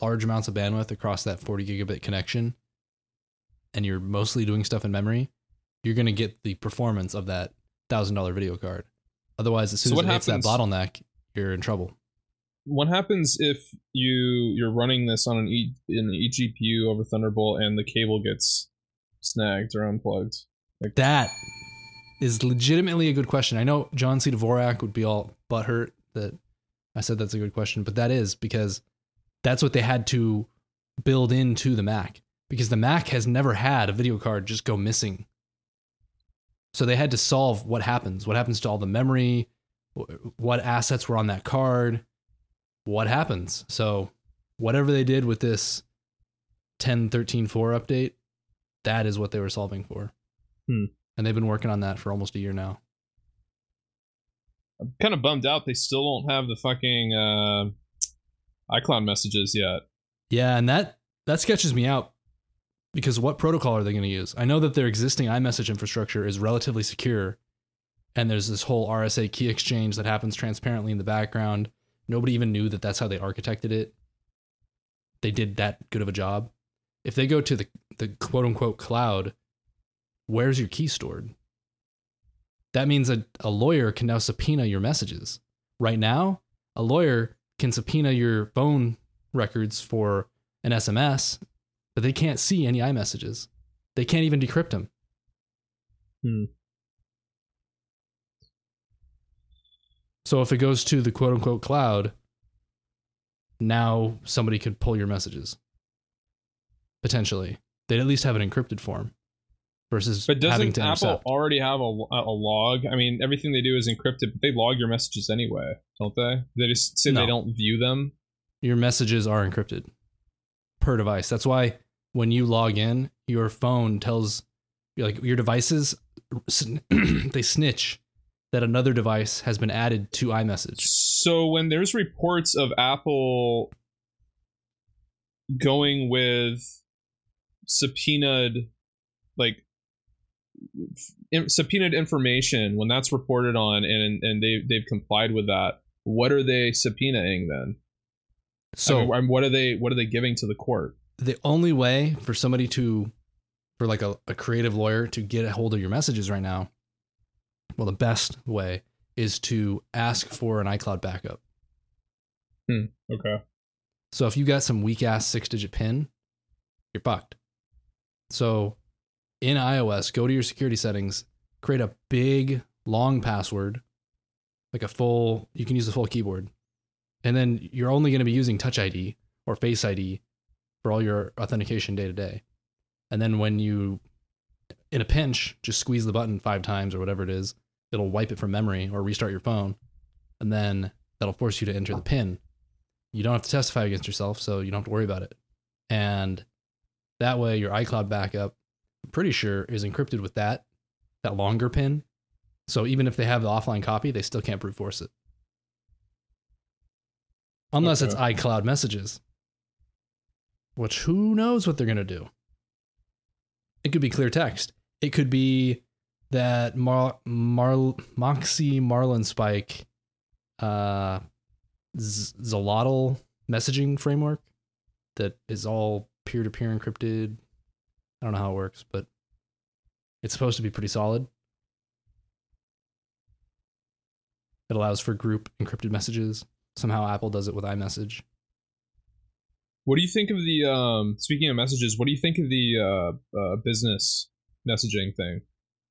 large 0.00 0.24
amounts 0.24 0.48
of 0.48 0.54
bandwidth 0.54 0.90
across 0.90 1.24
that 1.24 1.40
40 1.40 1.66
gigabit 1.66 2.02
connection, 2.02 2.54
and 3.72 3.84
you're 3.84 4.00
mostly 4.00 4.44
doing 4.44 4.64
stuff 4.64 4.84
in 4.84 4.90
memory, 4.90 5.30
you're 5.82 5.94
going 5.94 6.06
to 6.06 6.12
get 6.12 6.42
the 6.42 6.54
performance 6.54 7.14
of 7.14 7.26
that 7.26 7.52
thousand 7.88 8.14
dollar 8.14 8.32
video 8.32 8.56
card. 8.56 8.84
Otherwise, 9.38 9.72
as 9.72 9.80
soon 9.80 9.94
So 9.94 10.00
as 10.00 10.06
it 10.06 10.12
hits 10.12 10.26
that 10.26 10.40
bottleneck, 10.42 11.02
you're 11.34 11.52
in 11.52 11.60
trouble. 11.60 11.92
What 12.66 12.88
happens 12.88 13.36
if 13.40 13.58
you 13.92 14.54
you're 14.56 14.72
running 14.72 15.06
this 15.06 15.26
on 15.26 15.36
an 15.36 15.48
e 15.48 15.74
in 15.88 16.06
an 16.06 16.12
eGPU 16.12 16.86
over 16.86 17.04
Thunderbolt 17.04 17.60
and 17.60 17.78
the 17.78 17.84
cable 17.84 18.22
gets 18.22 18.70
snagged 19.20 19.72
or 19.74 19.86
unplugged? 19.86 20.36
That 20.96 21.28
is 22.20 22.42
legitimately 22.42 23.08
a 23.08 23.12
good 23.12 23.28
question. 23.28 23.58
I 23.58 23.64
know 23.64 23.88
John 23.94 24.20
C. 24.20 24.30
Dvorak 24.30 24.80
would 24.80 24.92
be 24.92 25.04
all 25.04 25.36
butthurt 25.50 25.90
that 26.14 26.34
I 26.96 27.00
said 27.00 27.18
that's 27.18 27.34
a 27.34 27.38
good 27.38 27.52
question, 27.52 27.82
but 27.82 27.96
that 27.96 28.10
is 28.10 28.34
because 28.34 28.80
that's 29.44 29.62
what 29.62 29.72
they 29.72 29.82
had 29.82 30.08
to 30.08 30.46
build 31.04 31.30
into 31.30 31.76
the 31.76 31.82
Mac 31.82 32.22
because 32.50 32.70
the 32.70 32.76
Mac 32.76 33.08
has 33.08 33.26
never 33.26 33.54
had 33.54 33.88
a 33.88 33.92
video 33.92 34.18
card 34.18 34.46
just 34.46 34.64
go 34.64 34.76
missing. 34.76 35.26
So 36.72 36.84
they 36.84 36.96
had 36.96 37.12
to 37.12 37.16
solve 37.16 37.66
what 37.66 37.82
happens. 37.82 38.26
What 38.26 38.36
happens 38.36 38.58
to 38.60 38.68
all 38.68 38.78
the 38.78 38.86
memory? 38.86 39.48
What 40.36 40.60
assets 40.60 41.08
were 41.08 41.16
on 41.16 41.28
that 41.28 41.44
card? 41.44 42.04
What 42.84 43.06
happens? 43.06 43.64
So 43.68 44.10
whatever 44.56 44.90
they 44.90 45.04
did 45.04 45.24
with 45.24 45.38
this 45.38 45.84
10.13.4 46.80 47.48
update, 47.48 48.12
that 48.82 49.06
is 49.06 49.18
what 49.18 49.30
they 49.30 49.38
were 49.38 49.48
solving 49.48 49.84
for. 49.84 50.12
Hmm. 50.66 50.86
And 51.16 51.24
they've 51.24 51.34
been 51.34 51.46
working 51.46 51.70
on 51.70 51.80
that 51.80 51.98
for 51.98 52.10
almost 52.10 52.34
a 52.34 52.40
year 52.40 52.52
now. 52.52 52.80
I'm 54.80 54.92
kind 55.00 55.14
of 55.14 55.22
bummed 55.22 55.46
out 55.46 55.64
they 55.64 55.74
still 55.74 56.02
don't 56.02 56.32
have 56.32 56.48
the 56.48 56.56
fucking 56.56 57.14
uh, 57.14 57.70
iCloud 58.70 59.04
messages 59.04 59.54
yet. 59.54 59.80
Yeah, 60.30 60.56
and 60.56 60.68
that 60.68 60.98
that 61.26 61.40
sketches 61.40 61.74
me 61.74 61.86
out 61.86 62.12
because 62.92 63.18
what 63.18 63.38
protocol 63.38 63.76
are 63.76 63.82
they 63.82 63.92
going 63.92 64.02
to 64.02 64.08
use? 64.08 64.34
I 64.38 64.44
know 64.44 64.60
that 64.60 64.74
their 64.74 64.86
existing 64.86 65.28
iMessage 65.28 65.68
infrastructure 65.68 66.26
is 66.26 66.38
relatively 66.38 66.82
secure, 66.82 67.38
and 68.16 68.30
there's 68.30 68.48
this 68.48 68.62
whole 68.62 68.88
RSA 68.88 69.32
key 69.32 69.48
exchange 69.48 69.96
that 69.96 70.06
happens 70.06 70.34
transparently 70.34 70.92
in 70.92 70.98
the 70.98 71.04
background. 71.04 71.70
Nobody 72.08 72.32
even 72.34 72.52
knew 72.52 72.68
that 72.68 72.82
that's 72.82 72.98
how 72.98 73.08
they 73.08 73.18
architected 73.18 73.70
it. 73.70 73.94
They 75.20 75.30
did 75.30 75.56
that 75.56 75.90
good 75.90 76.02
of 76.02 76.08
a 76.08 76.12
job. 76.12 76.50
If 77.04 77.14
they 77.14 77.26
go 77.26 77.40
to 77.40 77.56
the 77.56 77.66
the 77.98 78.08
quote 78.08 78.44
unquote 78.44 78.78
cloud, 78.78 79.34
where's 80.26 80.58
your 80.58 80.68
key 80.68 80.86
stored? 80.86 81.34
That 82.72 82.88
means 82.88 83.08
a, 83.08 83.24
a 83.40 83.50
lawyer 83.50 83.92
can 83.92 84.08
now 84.08 84.18
subpoena 84.18 84.64
your 84.64 84.80
messages. 84.80 85.40
Right 85.78 85.98
now, 85.98 86.40
a 86.76 86.82
lawyer 86.82 87.36
can 87.64 87.72
subpoena 87.72 88.10
your 88.10 88.44
phone 88.54 88.94
records 89.32 89.80
for 89.80 90.28
an 90.64 90.72
SMS, 90.72 91.38
but 91.94 92.02
they 92.02 92.12
can't 92.12 92.38
see 92.38 92.66
any 92.66 92.80
iMessages. 92.80 93.48
They 93.96 94.04
can't 94.04 94.24
even 94.24 94.38
decrypt 94.38 94.68
them. 94.68 94.90
Hmm. 96.22 96.44
So 100.26 100.42
if 100.42 100.52
it 100.52 100.58
goes 100.58 100.84
to 100.84 101.00
the 101.00 101.10
quote 101.10 101.32
unquote 101.32 101.62
cloud, 101.62 102.12
now 103.60 104.18
somebody 104.24 104.58
could 104.58 104.78
pull 104.78 104.94
your 104.94 105.06
messages. 105.06 105.56
Potentially. 107.02 107.56
They'd 107.88 108.00
at 108.00 108.06
least 108.06 108.24
have 108.24 108.36
an 108.36 108.46
encrypted 108.46 108.78
form 108.78 109.14
versus 109.94 110.26
But 110.26 110.40
doesn't 110.40 110.76
Apple 110.76 111.22
already 111.24 111.60
have 111.60 111.80
a, 111.80 111.84
a 111.84 112.34
log? 112.34 112.80
I 112.90 112.96
mean, 112.96 113.20
everything 113.22 113.52
they 113.52 113.62
do 113.62 113.76
is 113.76 113.88
encrypted, 113.88 114.32
but 114.32 114.42
they 114.42 114.52
log 114.52 114.76
your 114.78 114.88
messages 114.88 115.30
anyway, 115.30 115.74
don't 116.00 116.14
they? 116.16 116.42
They 116.56 116.66
just 116.68 116.98
say 116.98 117.12
No. 117.12 117.20
they 117.20 117.26
don't 117.26 117.54
view 117.54 117.78
them. 117.78 118.12
Your 118.60 118.76
messages 118.76 119.26
are 119.26 119.48
encrypted 119.48 119.86
per 120.80 120.96
device. 120.96 121.28
That's 121.28 121.46
why 121.46 121.78
when 122.12 122.32
you 122.32 122.44
log 122.44 122.76
in, 122.76 123.10
your 123.26 123.48
phone 123.48 124.00
tells 124.00 124.42
like 124.96 125.22
your 125.22 125.36
devices 125.36 125.94
they 126.88 127.42
snitch 127.42 128.00
that 128.52 128.62
another 128.62 128.92
device 128.92 129.40
has 129.40 129.58
been 129.58 129.70
added 129.70 130.12
to 130.12 130.26
iMessage. 130.28 130.80
So 130.80 131.46
when 131.46 131.68
there's 131.68 131.94
reports 131.94 132.56
of 132.56 132.70
Apple 132.78 133.72
going 135.62 136.08
with 136.08 136.60
subpoenaed, 137.66 138.70
like 139.36 139.63
in, 141.30 141.48
subpoenaed 141.48 141.94
information, 141.94 142.76
when 142.76 142.88
that's 142.88 143.12
reported 143.12 143.56
on 143.56 143.84
and 143.84 144.22
and 144.22 144.42
they 144.42 144.62
they've 144.68 144.86
complied 144.86 145.32
with 145.32 145.46
that, 145.46 145.80
what 146.04 146.32
are 146.32 146.42
they 146.42 146.70
subpoenaing 146.70 147.48
then? 147.48 147.76
So 148.76 149.12
I 149.12 149.20
mean, 149.20 149.28
what 149.28 149.44
are 149.44 149.48
they 149.48 149.74
what 149.74 149.92
are 149.92 149.96
they 149.96 150.06
giving 150.06 150.34
to 150.36 150.46
the 150.46 150.54
court? 150.54 150.96
the 151.18 151.38
only 151.44 151.72
way 151.72 152.16
for 152.22 152.34
somebody 152.34 152.66
to 152.66 153.10
for 153.78 153.86
like 153.86 154.02
a, 154.02 154.16
a 154.26 154.34
creative 154.34 154.74
lawyer 154.74 155.06
to 155.06 155.22
get 155.22 155.44
a 155.44 155.52
hold 155.52 155.72
of 155.72 155.80
your 155.80 155.88
messages 155.88 156.28
right 156.28 156.42
now 156.42 156.70
well 157.76 157.86
the 157.86 157.92
best 157.92 158.36
way 158.46 158.82
is 159.16 159.38
to 159.38 159.80
ask 159.94 160.28
for 160.28 160.60
an 160.60 160.66
icloud 160.66 161.00
backup 161.00 161.40
hmm, 162.68 162.86
Okay. 163.12 163.42
so 164.10 164.26
if 164.26 164.36
you 164.36 164.44
got 164.44 164.64
some 164.64 164.82
weak 164.82 165.04
ass 165.04 165.24
six 165.24 165.48
digit 165.48 165.70
pin 165.70 166.08
you're 166.92 167.00
fucked 167.00 167.36
so 168.30 168.76
in 169.44 169.56
ios 169.56 170.12
go 170.12 170.26
to 170.26 170.32
your 170.32 170.42
security 170.42 170.76
settings 170.76 171.24
create 171.60 171.80
a 171.80 171.90
big 172.08 172.62
long 172.86 173.20
password 173.20 173.80
like 174.74 174.82
a 174.82 174.88
full 174.88 175.48
you 175.54 175.64
can 175.64 175.76
use 175.76 175.86
the 175.86 175.92
full 175.92 176.04
keyboard. 176.04 176.50
And 177.22 177.34
then 177.34 177.60
you're 177.72 177.90
only 177.90 178.10
going 178.10 178.18
to 178.18 178.24
be 178.24 178.32
using 178.32 178.58
touch 178.58 178.78
id 178.78 179.16
or 179.46 179.56
face 179.56 179.84
id 179.84 180.20
for 180.82 180.92
all 180.92 181.00
your 181.00 181.32
authentication 181.40 181.94
day 181.94 182.06
to 182.06 182.12
day. 182.12 182.42
And 183.10 183.22
then 183.22 183.38
when 183.38 183.58
you 183.58 184.00
in 184.90 185.00
a 185.00 185.06
pinch 185.06 185.56
just 185.62 185.78
squeeze 185.78 186.04
the 186.04 186.12
button 186.12 186.40
five 186.40 186.62
times 186.62 186.94
or 186.94 186.98
whatever 186.98 187.22
it 187.22 187.30
is 187.30 187.54
it'll 187.92 188.10
wipe 188.10 188.32
it 188.32 188.38
from 188.38 188.50
memory 188.50 188.90
or 188.92 189.02
restart 189.02 189.30
your 189.30 189.40
phone. 189.40 189.76
And 190.40 190.52
then 190.52 190.90
that'll 191.20 191.32
force 191.32 191.60
you 191.60 191.66
to 191.66 191.74
enter 191.74 191.94
the 191.94 192.02
pin. 192.02 192.38
You 193.12 193.22
don't 193.22 193.34
have 193.34 193.42
to 193.42 193.50
testify 193.50 193.84
against 193.84 194.08
yourself 194.08 194.40
so 194.40 194.58
you 194.58 194.72
don't 194.72 194.78
have 194.78 194.86
to 194.86 194.90
worry 194.90 195.04
about 195.04 195.22
it. 195.22 195.34
And 195.88 196.44
that 197.20 197.38
way 197.38 197.58
your 197.58 197.70
icloud 197.70 198.08
backup 198.08 198.56
i'm 199.04 199.10
pretty 199.10 199.32
sure 199.32 199.64
is 199.64 199.84
encrypted 199.84 200.20
with 200.20 200.34
that 200.34 200.64
that 201.22 201.36
longer 201.36 201.70
pin. 201.70 202.02
So 202.68 202.86
even 202.86 203.06
if 203.06 203.16
they 203.16 203.24
have 203.24 203.42
the 203.42 203.48
offline 203.48 203.82
copy 203.82 204.10
they 204.10 204.22
still 204.22 204.40
can't 204.42 204.60
brute 204.60 204.74
force 204.76 205.00
it. 205.00 205.10
Unless 207.72 208.02
it's 208.02 208.14
icloud 208.14 208.64
messages 208.64 209.20
which 210.74 211.00
who 211.02 211.34
knows 211.34 211.66
what 211.66 211.76
they're 211.76 211.86
going 211.86 211.96
to 211.96 212.04
do? 212.04 212.28
It 213.84 213.90
could 213.92 214.00
be 214.00 214.10
clear 214.10 214.30
text. 214.30 214.72
It 215.00 215.10
could 215.10 215.30
be 215.30 215.82
that 216.30 216.76
Mar- 216.76 217.18
Mar- 217.24 217.94
Moxie 218.16 218.80
Marlinspike 218.80 219.84
uh 220.58 221.20
Z- 221.98 222.34
Axolotl 222.40 223.20
messaging 223.50 223.98
framework 223.98 224.40
that 225.16 225.36
is 225.48 225.66
all 225.66 226.08
peer-to-peer 226.26 226.76
encrypted. 226.76 227.36
I 228.24 228.26
don't 228.26 228.32
know 228.32 228.38
how 228.38 228.52
it 228.52 228.54
works, 228.54 228.86
but 228.90 229.04
it's 230.22 230.32
supposed 230.32 230.56
to 230.56 230.62
be 230.62 230.70
pretty 230.70 230.88
solid. 230.88 231.26
It 234.70 234.76
allows 234.76 234.98
for 234.98 235.12
group 235.12 235.50
encrypted 235.60 235.90
messages. 235.90 236.42
Somehow 236.74 237.06
Apple 237.06 237.28
does 237.28 237.48
it 237.48 237.54
with 237.54 237.66
iMessage. 237.66 238.22
What 239.84 239.96
do 239.96 240.02
you 240.02 240.08
think 240.08 240.30
of 240.30 240.38
the 240.38 240.64
um 240.64 241.16
speaking 241.18 241.50
of 241.50 241.56
messages, 241.56 241.98
what 241.98 242.06
do 242.06 242.12
you 242.12 242.18
think 242.18 242.38
of 242.38 242.48
the 242.48 242.78
uh, 242.80 243.38
uh 243.38 243.56
business 243.62 244.30
messaging 244.66 245.14
thing? 245.14 245.42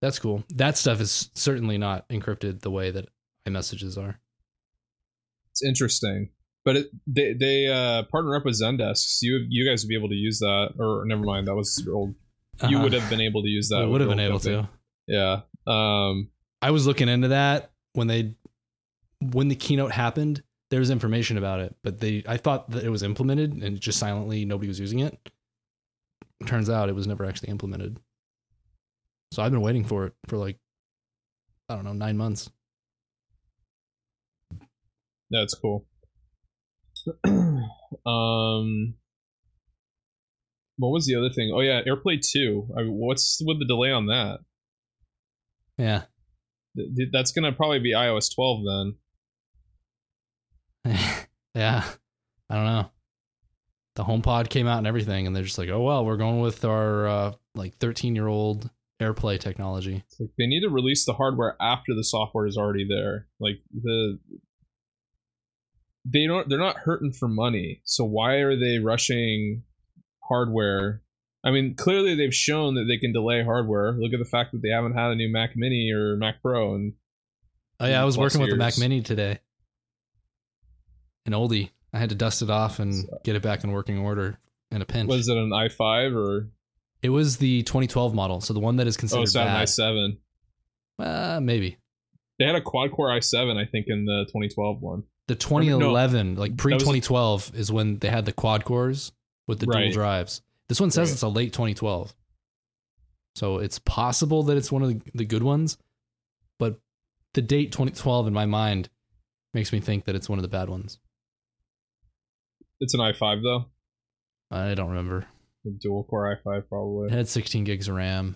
That's 0.01 0.17
cool. 0.17 0.43
That 0.55 0.75
stuff 0.75 1.01
is 1.01 1.29
certainly 1.35 1.77
not 1.77 2.09
encrypted 2.09 2.61
the 2.61 2.71
way 2.71 2.89
that 2.89 3.09
iMessages 3.47 3.95
are. 3.95 4.19
It's 5.51 5.63
interesting. 5.63 6.31
But 6.65 6.77
it, 6.77 6.87
they 7.05 7.33
they 7.33 7.67
uh, 7.67 8.03
partner 8.03 8.35
up 8.35 8.45
with 8.45 8.59
Zendesk. 8.59 8.97
So 8.97 9.25
you 9.25 9.45
you 9.49 9.69
guys 9.69 9.83
would 9.83 9.89
be 9.89 9.97
able 9.97 10.09
to 10.09 10.15
use 10.15 10.39
that. 10.39 10.69
Or 10.79 11.03
never 11.05 11.23
mind, 11.23 11.47
that 11.47 11.55
was 11.55 11.81
your 11.85 11.95
old. 11.95 12.15
You 12.61 12.77
Uh-huh. 12.77 12.83
would 12.83 12.93
have 12.93 13.09
been 13.09 13.21
able 13.21 13.41
to 13.43 13.49
use 13.49 13.69
that. 13.69 13.81
I 13.81 13.85
would 13.85 14.01
have 14.01 14.09
been 14.09 14.19
able 14.19 14.39
to. 14.41 14.69
Yeah. 15.07 15.41
Um. 15.67 16.29
I 16.61 16.71
was 16.71 16.87
looking 16.87 17.09
into 17.09 17.29
that 17.29 17.71
when 17.93 18.07
they 18.07 18.35
when 19.19 19.47
the 19.49 19.55
keynote 19.55 19.91
happened. 19.91 20.43
There 20.69 20.79
was 20.79 20.89
information 20.89 21.37
about 21.37 21.59
it, 21.59 21.75
but 21.83 21.99
they 21.99 22.23
I 22.27 22.37
thought 22.37 22.71
that 22.71 22.83
it 22.83 22.89
was 22.89 23.03
implemented 23.03 23.53
and 23.53 23.79
just 23.79 23.99
silently 23.99 24.43
nobody 24.45 24.67
was 24.67 24.79
using 24.79 24.99
it. 24.99 25.17
Turns 26.47 26.69
out 26.69 26.89
it 26.89 26.95
was 26.95 27.05
never 27.07 27.25
actually 27.25 27.49
implemented. 27.49 27.99
So 29.31 29.43
I've 29.43 29.51
been 29.51 29.61
waiting 29.61 29.83
for 29.83 30.07
it 30.07 30.13
for 30.27 30.37
like 30.37 30.57
I 31.69 31.75
don't 31.75 31.83
know 31.85 31.93
nine 31.93 32.17
months. 32.17 32.49
That's 35.29 35.53
cool. 35.55 35.85
um, 38.05 38.93
what 40.77 40.89
was 40.89 41.05
the 41.05 41.15
other 41.15 41.29
thing? 41.29 41.51
Oh 41.53 41.61
yeah, 41.61 41.81
AirPlay 41.83 42.19
two. 42.21 42.67
I, 42.77 42.81
what's 42.83 43.41
with 43.45 43.59
the 43.59 43.65
delay 43.65 43.91
on 43.91 44.07
that? 44.07 44.39
Yeah, 45.77 46.03
Th- 46.75 46.89
th- 46.95 47.09
That's 47.11 47.31
gonna 47.31 47.51
probably 47.51 47.79
be 47.79 47.93
iOS 47.93 48.33
12 48.33 48.61
then. 50.85 50.95
yeah. 51.55 51.83
I 52.49 52.55
don't 52.55 52.65
know. 52.65 52.91
The 53.95 54.03
HomePod 54.03 54.49
came 54.49 54.67
out 54.67 54.79
and 54.79 54.87
everything, 54.87 55.27
and 55.27 55.35
they're 55.35 55.43
just 55.43 55.57
like, 55.57 55.69
oh 55.69 55.81
well, 55.81 56.05
we're 56.05 56.17
going 56.17 56.41
with 56.41 56.65
our 56.65 57.07
uh, 57.07 57.33
like 57.55 57.77
thirteen 57.77 58.15
year 58.15 58.27
old 58.27 58.69
AirPlay 58.99 59.39
technology. 59.39 60.03
Like 60.19 60.29
they 60.37 60.47
need 60.47 60.61
to 60.61 60.69
release 60.69 61.05
the 61.05 61.13
hardware 61.13 61.55
after 61.61 61.93
the 61.95 62.03
software 62.03 62.47
is 62.47 62.57
already 62.57 62.87
there. 62.87 63.27
Like 63.39 63.57
the 63.71 64.19
they 66.05 66.25
don't 66.25 66.49
they're 66.49 66.57
not 66.59 66.77
hurting 66.77 67.11
for 67.11 67.27
money. 67.27 67.81
So 67.85 68.03
why 68.03 68.35
are 68.37 68.55
they 68.55 68.79
rushing 68.79 69.63
hardware? 70.27 71.01
I 71.43 71.51
mean, 71.51 71.75
clearly 71.75 72.15
they've 72.15 72.33
shown 72.33 72.75
that 72.75 72.85
they 72.87 72.97
can 72.97 73.11
delay 73.11 73.43
hardware. 73.43 73.91
Look 73.93 74.13
at 74.13 74.19
the 74.19 74.25
fact 74.25 74.53
that 74.53 74.61
they 74.61 74.69
haven't 74.69 74.93
had 74.93 75.11
a 75.11 75.15
new 75.15 75.31
Mac 75.31 75.55
Mini 75.55 75.91
or 75.91 76.15
Mac 76.15 76.41
Pro 76.41 76.75
and 76.75 76.93
Oh 77.79 77.85
yeah, 77.87 78.01
I 78.01 78.05
was 78.05 78.17
working 78.17 78.39
with 78.39 78.49
the 78.49 78.55
Mac. 78.55 78.77
Mini 78.77 79.01
today. 79.01 79.39
An 81.25 81.33
oldie. 81.33 81.69
I 81.91 81.99
had 81.99 82.09
to 82.09 82.15
dust 82.15 82.41
it 82.41 82.49
off 82.49 82.79
and 82.79 83.05
get 83.23 83.35
it 83.35 83.41
back 83.41 83.63
in 83.63 83.71
working 83.71 83.97
order 83.99 84.39
in 84.71 84.81
a 84.81 84.85
pinch. 84.85 85.09
was 85.09 85.27
it 85.27 85.37
an 85.37 85.49
i5 85.49 86.15
or 86.15 86.49
it 87.01 87.09
was 87.09 87.37
the 87.37 87.61
2012 87.63 88.15
model, 88.15 88.39
so 88.41 88.53
the 88.53 88.59
one 88.61 88.77
that 88.77 88.87
is 88.87 88.97
oh 88.97 88.99
considered 88.99 89.23
it's 89.23 89.35
not 89.35 89.47
an 89.47 89.53
bad. 89.53 89.67
i7? 89.67 90.17
Uh, 90.99 91.39
maybe 91.41 91.77
They 92.39 92.45
had 92.45 92.55
a 92.55 92.61
quad 92.61 92.91
core 92.91 93.09
i7, 93.09 93.57
I 93.57 93.65
think, 93.65 93.87
in 93.89 94.05
the 94.05 94.23
2012 94.27 94.81
one. 94.81 95.03
the 95.27 95.35
2011, 95.35 96.35
like 96.35 96.55
pre 96.57 96.73
2012, 96.73 97.51
is 97.55 97.71
when 97.71 97.99
they 97.99 98.09
had 98.09 98.25
the 98.25 98.33
quad 98.33 98.63
cores 98.65 99.11
with 99.47 99.59
the 99.59 99.65
dual 99.65 99.91
drives. 99.91 100.41
This 100.69 100.79
one 100.79 100.91
says 100.91 101.09
Right. 101.09 101.13
it's 101.13 101.21
a 101.23 101.27
late 101.27 101.53
2012, 101.53 102.13
so 103.35 103.57
it's 103.57 103.79
possible 103.79 104.43
that 104.43 104.57
it's 104.57 104.71
one 104.71 104.81
of 104.83 104.89
the, 104.89 105.01
the 105.13 105.25
good 105.25 105.43
ones, 105.43 105.77
but 106.59 106.79
the 107.33 107.41
date 107.41 107.71
2012 107.71 108.27
in 108.27 108.33
my 108.33 108.45
mind 108.45 108.89
makes 109.53 109.71
me 109.73 109.79
think 109.79 110.05
that 110.05 110.15
it's 110.15 110.29
one 110.29 110.39
of 110.39 110.43
the 110.43 110.47
bad 110.49 110.69
ones. 110.69 110.99
It's 112.79 112.93
an 112.93 112.99
i5 113.01 113.43
though, 113.43 113.65
I 114.51 114.73
don't 114.73 114.89
remember. 114.89 115.25
a 115.65 115.69
dual 115.69 116.03
core 116.05 116.39
i5 116.45 116.67
probably. 116.69 117.07
It 117.07 117.13
had 117.13 117.27
16 117.27 117.63
gigs 117.65 117.87
of 117.87 117.95
RAM, 117.95 118.35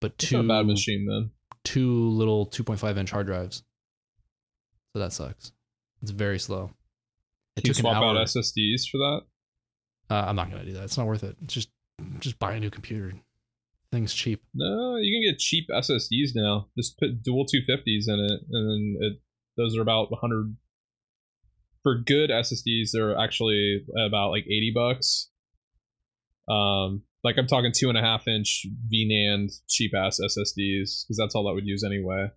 but 0.00 0.16
two 0.18 0.42
not 0.42 0.44
a 0.44 0.48
bad 0.60 0.66
machine 0.66 1.06
then. 1.08 1.30
two 1.64 2.08
little 2.10 2.46
2.5 2.46 2.96
inch 2.98 3.10
hard 3.10 3.26
drives. 3.26 3.62
So 4.92 5.00
that 5.00 5.12
sucks. 5.12 5.52
It's 6.02 6.10
very 6.10 6.38
slow. 6.38 6.70
It 7.56 7.62
Can 7.62 7.68
you 7.68 7.74
took 7.74 7.80
swap 7.82 7.96
out 8.02 8.16
SSDs 8.16 8.88
for 8.90 8.98
that? 8.98 9.20
Uh, 10.10 10.24
I'm 10.26 10.36
not 10.36 10.50
gonna 10.50 10.64
do 10.64 10.72
that. 10.74 10.84
It's 10.84 10.98
not 10.98 11.06
worth 11.06 11.24
it. 11.24 11.36
Just 11.46 11.70
just 12.18 12.38
buy 12.38 12.54
a 12.54 12.60
new 12.60 12.70
computer. 12.70 13.12
Thing's 13.92 14.12
cheap. 14.12 14.42
No, 14.54 14.96
you 14.96 15.14
can 15.14 15.32
get 15.32 15.38
cheap 15.38 15.66
SSDs 15.70 16.30
now. 16.34 16.68
Just 16.76 16.98
put 16.98 17.22
dual 17.22 17.46
250s 17.46 18.08
in 18.08 18.18
it, 18.18 18.40
and 18.50 19.02
it 19.02 19.20
those 19.56 19.76
are 19.76 19.82
about 19.82 20.10
100. 20.10 20.56
For 21.82 21.98
good 21.98 22.30
SSDs, 22.30 22.90
they're 22.92 23.16
actually 23.16 23.84
about 23.96 24.30
like 24.30 24.44
80 24.44 24.72
bucks. 24.74 25.30
Um, 26.48 27.02
like 27.22 27.38
I'm 27.38 27.46
talking 27.46 27.72
two 27.72 27.88
and 27.88 27.98
a 27.98 28.00
half 28.00 28.28
inch 28.28 28.66
VNAND 28.92 29.52
cheap 29.68 29.92
ass 29.96 30.20
SSDs 30.20 31.04
because 31.04 31.16
that's 31.18 31.34
all 31.34 31.44
that 31.46 31.54
would 31.54 31.66
use 31.66 31.84
anyway. 31.84 32.28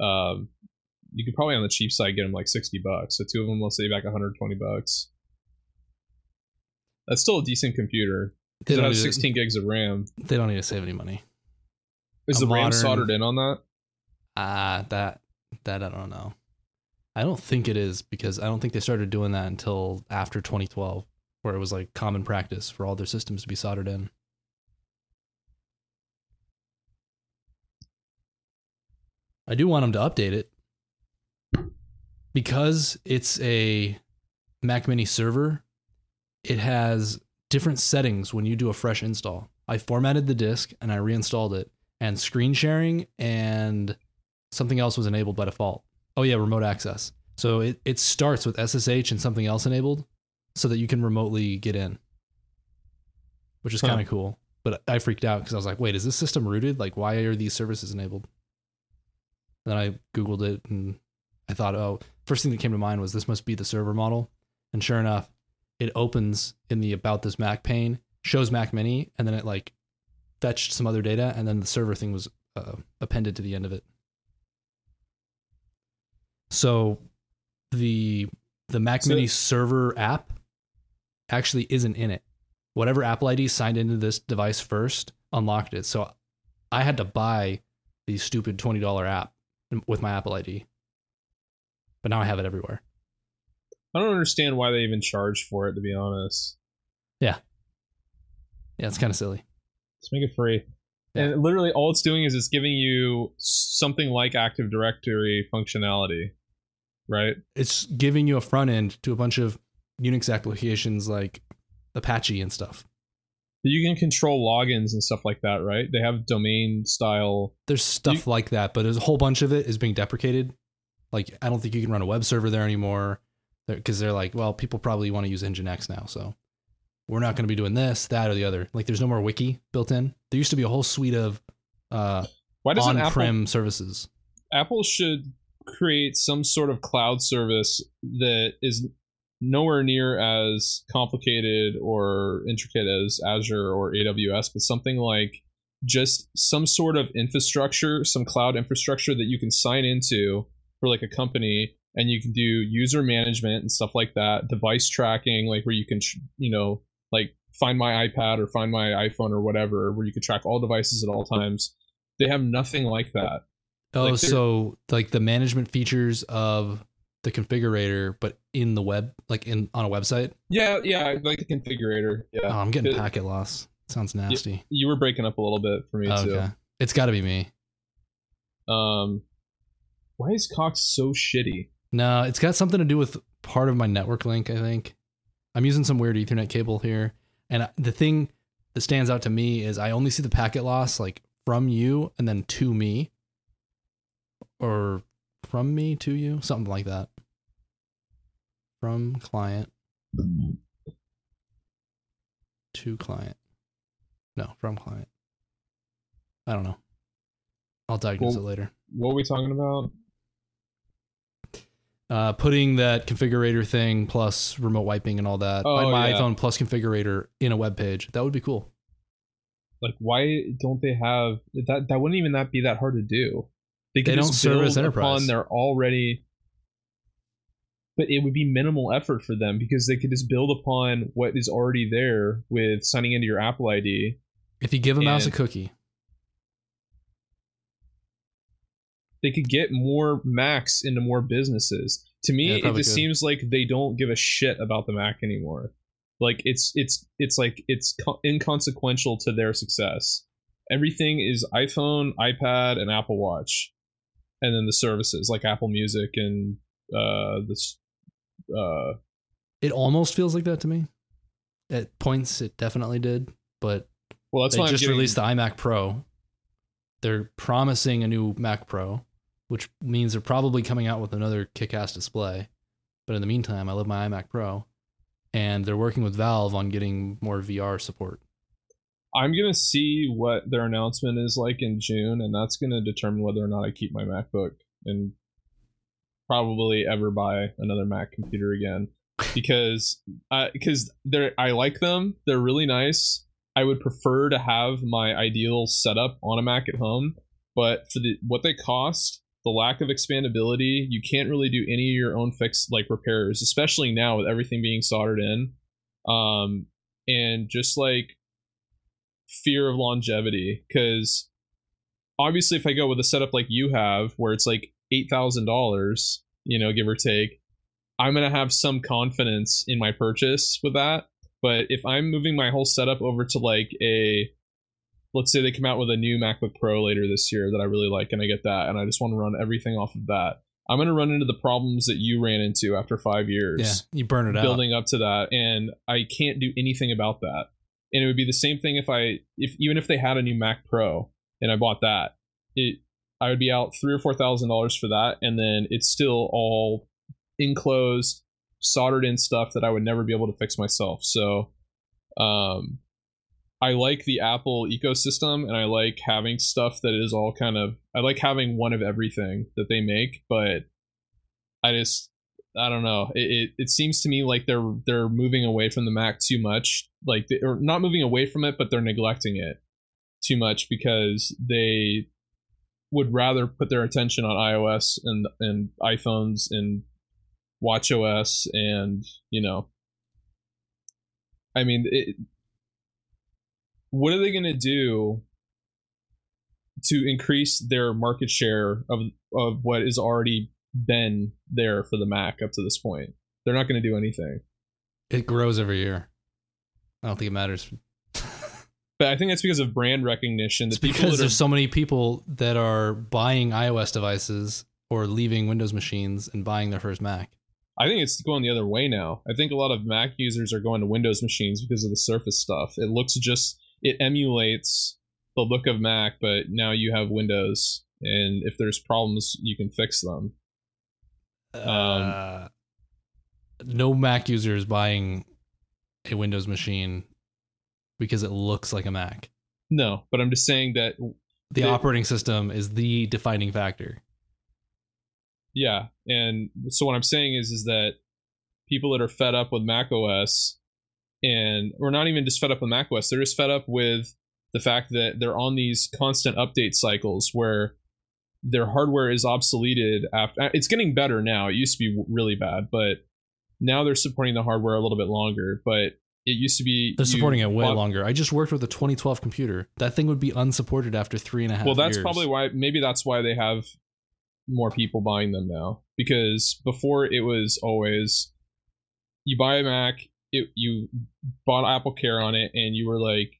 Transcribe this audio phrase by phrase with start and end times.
[0.00, 0.48] Um,
[1.14, 3.18] you could probably on the cheap side get them like 60 bucks.
[3.18, 5.08] So two of them will save back 120 bucks.
[7.06, 8.34] That's still a decent computer.
[8.64, 10.06] They it don't, has need 16 gigs of RAM.
[10.18, 11.22] they don't need to save any money.
[12.28, 13.58] Is A the RAM soldered in on that?
[14.36, 15.20] Ah, that
[15.64, 16.34] that I don't know.
[17.14, 20.40] I don't think it is because I don't think they started doing that until after
[20.40, 21.04] 2012,
[21.42, 24.08] where it was like common practice for all their systems to be soldered in.
[29.46, 30.50] I do want them to update it
[32.32, 33.98] because it's a
[34.62, 35.64] Mac Mini server.
[36.44, 39.50] It has different settings when you do a fresh install.
[39.68, 43.96] I formatted the disk and I reinstalled it, and screen sharing and
[44.50, 45.84] something else was enabled by default.
[46.16, 47.12] Oh yeah, remote access.
[47.36, 50.04] So it, it starts with SSH and something else enabled
[50.54, 51.98] so that you can remotely get in.
[53.62, 53.88] Which is Huh.
[53.88, 54.38] kind of cool.
[54.64, 56.78] But I freaked out because I was like, wait, is this system rooted?
[56.78, 58.28] Like why are these services enabled?
[59.64, 60.98] Then I Googled it and
[61.48, 63.94] I thought, oh, first thing that came to mind was this must be the server
[63.94, 64.30] model.
[64.72, 65.30] And sure enough,
[65.82, 69.72] it opens in the about this Mac pane, shows Mac Mini, and then it like
[70.40, 73.66] fetched some other data, and then the server thing was uh, appended to the end
[73.66, 73.84] of it.
[76.50, 76.98] So
[77.72, 78.28] the
[78.68, 80.32] the Mac So- Mini server app
[81.28, 82.22] actually isn't in it.
[82.74, 85.84] Whatever Apple ID signed into this device first unlocked it.
[85.84, 86.12] So
[86.70, 87.60] I had to buy
[88.06, 89.32] the stupid twenty dollar app
[89.86, 90.64] with my Apple ID.
[92.02, 92.82] But now I have it everywhere.
[93.94, 95.74] I don't understand why they even charge for it.
[95.74, 96.56] To be honest,
[97.20, 97.38] Yeah,
[98.78, 99.44] Yeah, it's kind of silly.
[100.00, 100.64] let's make it free.
[101.14, 106.30] And literally, all it's doing is it's giving you something like Active Directory functionality,
[107.06, 107.34] right?
[107.54, 109.58] It's giving you a front end to a bunch of
[110.02, 111.42] Unix applications like
[111.94, 112.86] Apache and stuff.
[113.62, 115.84] You can control logins and stuff like that, right?
[115.92, 117.54] They have domain style.
[117.66, 120.54] There's stuff like that, but there's a whole bunch of it is being deprecated.
[121.12, 123.20] Like I don't think you can run a web server there anymore
[123.76, 126.34] because they're like, well, people probably want to use Nginx now, so
[127.08, 128.68] we're not going to be doing this, that, or the other.
[128.72, 130.14] Like there's no more wiki built in.
[130.30, 131.40] There used to be a whole suite of
[131.90, 132.26] uh,
[132.62, 134.08] Why doesn't on-prem Apple services.
[134.52, 135.32] Apple should
[135.66, 138.86] create some sort of cloud service that is
[139.40, 145.42] nowhere near as complicated or intricate as Azure or AWS, but something like
[145.84, 150.46] just some sort of infrastructure, some cloud infrastructure that you can sign into
[150.80, 154.88] for like a company and you can do user management and stuff like that, device
[154.88, 156.00] tracking, like where you can,
[156.38, 160.22] you know, like find my iPad or find my iPhone or whatever, where you can
[160.22, 161.74] track all devices at all times.
[162.18, 163.40] They have nothing like that.
[163.94, 166.82] Oh, Like, so like the management features of
[167.24, 170.32] the configurator, but in the web, like in on a website.
[170.48, 172.22] Yeah, yeah, like the configurator.
[172.32, 173.68] Yeah, Oh, I'm getting packet loss.
[173.88, 174.64] Sounds nasty.
[174.70, 176.34] you were breaking up a little bit for me Oh, too.
[176.36, 176.48] okay,
[176.80, 177.50] it's got to be me.
[178.66, 179.22] Um,
[180.16, 181.68] why is Cox so shitty?
[181.92, 184.48] No, it's got something to do with part of my network link.
[184.48, 184.94] I think
[185.54, 187.12] I'm using some weird Ethernet cable here,
[187.50, 188.30] and the thing
[188.74, 192.12] that stands out to me is I only see the packet loss like from you
[192.18, 193.10] and then to me,
[194.58, 195.02] or
[195.44, 197.10] from me to you, something like that.
[198.80, 199.70] From client
[202.74, 203.36] to client.
[204.36, 205.08] No, from client.
[206.46, 206.78] I don't know.
[207.88, 208.70] I'll diagnose Well- it later.
[208.94, 209.90] What are we talking about?
[212.12, 216.16] Uh, putting that configurator thing plus remote wiping and all that Oh, on my yeah.
[216.18, 218.08] iPhone plus configurator in a web page.
[218.12, 218.70] That would be cool.
[219.80, 221.86] Like, why don't they have that?
[221.88, 223.48] That wouldn't even that be that hard to do.
[223.94, 225.04] They, They don't service enterprise.
[225.22, 226.24] upon their already.
[227.96, 231.32] But it would be minimal effort for them because they could just build upon what
[231.36, 234.18] is already there with signing into your Apple ID.
[234.60, 235.72] If you give a mouse a cookie,
[239.22, 242.04] they could get more Macs into more businesses.
[242.24, 242.94] To me, they it just could.
[242.94, 245.72] seems like they don't give a shit about the Mac anymore.
[246.20, 250.24] Like it's it's it's like it's co- inconsequential to their success.
[250.70, 253.72] Everything is iPhone, iPad, and Apple Watch,
[254.40, 256.56] and then the services like Apple Music and
[256.94, 257.78] uh this
[258.56, 258.92] uh
[259.60, 260.86] it almost feels like that to me.
[261.70, 263.88] At points, it definitely did, but
[264.30, 266.04] well that's they just getting, released the iMac Pro.
[267.00, 269.04] They're promising a new Mac Pro,
[269.52, 272.48] which means they're probably coming out with another kick-ass display.
[273.06, 274.64] But in the meantime, I love my iMac Pro,
[275.34, 278.22] and they're working with Valve on getting more VR support.
[279.14, 283.44] I'm gonna see what their announcement is like in June, and that's gonna determine whether
[283.44, 284.52] or not I keep my MacBook
[284.86, 285.12] and
[286.26, 288.88] probably ever buy another Mac computer again.
[289.34, 290.00] Because
[290.54, 292.14] because they're I like them.
[292.26, 293.26] They're really nice.
[293.54, 297.16] I would prefer to have my ideal setup on a Mac at home,
[297.54, 301.90] but for the what they cost, the lack of expandability, you can't really do any
[301.90, 305.52] of your own fix like repairs, especially now with everything being soldered in.
[306.06, 306.66] Um,
[307.08, 308.16] and just like
[309.28, 311.28] fear of longevity because
[312.18, 316.58] obviously if i go with a setup like you have where it's like $8000 you
[316.58, 317.40] know give or take
[317.98, 321.06] i'm to have some confidence in my purchase with that
[321.40, 324.30] but if i'm moving my whole setup over to like a
[325.14, 327.64] let's say they come out with a new macbook pro later this year that i
[327.64, 330.06] really like and i get that and i just want to run everything off of
[330.06, 333.60] that i'm going to run into the problems that you ran into after five years.
[333.92, 334.42] Yeah, you burn it out.
[334.42, 337.46] building up to that and i can't do anything about that.
[337.92, 340.22] And it would be the same thing if i if even if they had a
[340.22, 342.16] new mac pro and i bought that
[342.56, 342.78] it
[343.20, 346.30] i would be out three or four thousand dollars for that and then it's still
[346.32, 346.88] all
[347.38, 348.22] enclosed
[348.60, 351.02] soldered in stuff that i would never be able to fix myself.
[351.02, 351.50] So
[352.16, 352.78] um
[353.62, 357.76] i like the apple ecosystem and i like having stuff that is all kind of
[357.94, 360.64] i like having one of everything that they make but
[361.64, 362.10] i just
[362.56, 363.10] I don't know.
[363.14, 366.40] It, it it seems to me like they're they're moving away from the Mac too
[366.40, 366.88] much.
[367.06, 369.62] Like they, or not moving away from it, but they're neglecting it
[370.22, 372.08] too much because they
[372.90, 376.82] would rather put their attention on iOS and and iPhones and
[377.60, 379.68] Watch OS and you know.
[381.56, 382.16] I mean, it,
[383.92, 385.22] what are they going to do
[386.84, 389.00] to increase their market share of
[389.32, 393.10] of what has already been there for the Mac up to this point.
[393.44, 394.40] They're not going to do anything.
[395.10, 396.08] It grows every year.
[397.02, 397.72] I don't think it matters.
[398.98, 400.68] But I think that's because of brand recognition.
[400.68, 405.48] It's because that are, there's so many people that are buying iOS devices or leaving
[405.48, 407.28] Windows machines and buying their first Mac.
[407.76, 409.22] I think it's going the other way now.
[409.28, 411.96] I think a lot of Mac users are going to Windows machines because of the
[411.96, 412.74] Surface stuff.
[412.76, 414.98] It looks just it emulates
[415.36, 419.70] the look of Mac, but now you have Windows, and if there's problems, you can
[419.70, 420.32] fix them.
[421.54, 422.48] Uh,
[423.64, 425.24] no Mac user is buying
[426.10, 427.04] a Windows machine
[427.98, 429.30] because it looks like a Mac.
[429.70, 430.96] No, but I'm just saying that
[431.54, 434.02] The They- operating system is the defining factor.
[435.54, 437.90] Yeah, and so what I'm saying is is that
[438.68, 440.58] people that are fed up with Mac OS
[441.22, 444.14] and we're not even just fed up with Mac OS, they're just fed up with
[444.52, 447.74] the fact that they're on these constant update cycles where
[448.42, 452.34] their hardware is obsoleted after uh, it's getting better now it used to be really
[452.34, 452.96] bad but
[453.60, 455.92] now they're supporting the hardware a little bit longer but
[456.26, 458.04] it used to be They're supporting it way bought- longer.
[458.04, 459.68] I just worked with a 2012 computer.
[459.78, 461.66] That thing would be unsupported after three and a half.
[461.66, 462.02] well that's years.
[462.02, 463.64] probably why maybe that's why they have
[464.48, 468.32] more people buying them now because before it was always
[469.24, 470.00] you buy a mac
[470.32, 470.88] it, you
[471.46, 473.32] bought apple care on it and you were like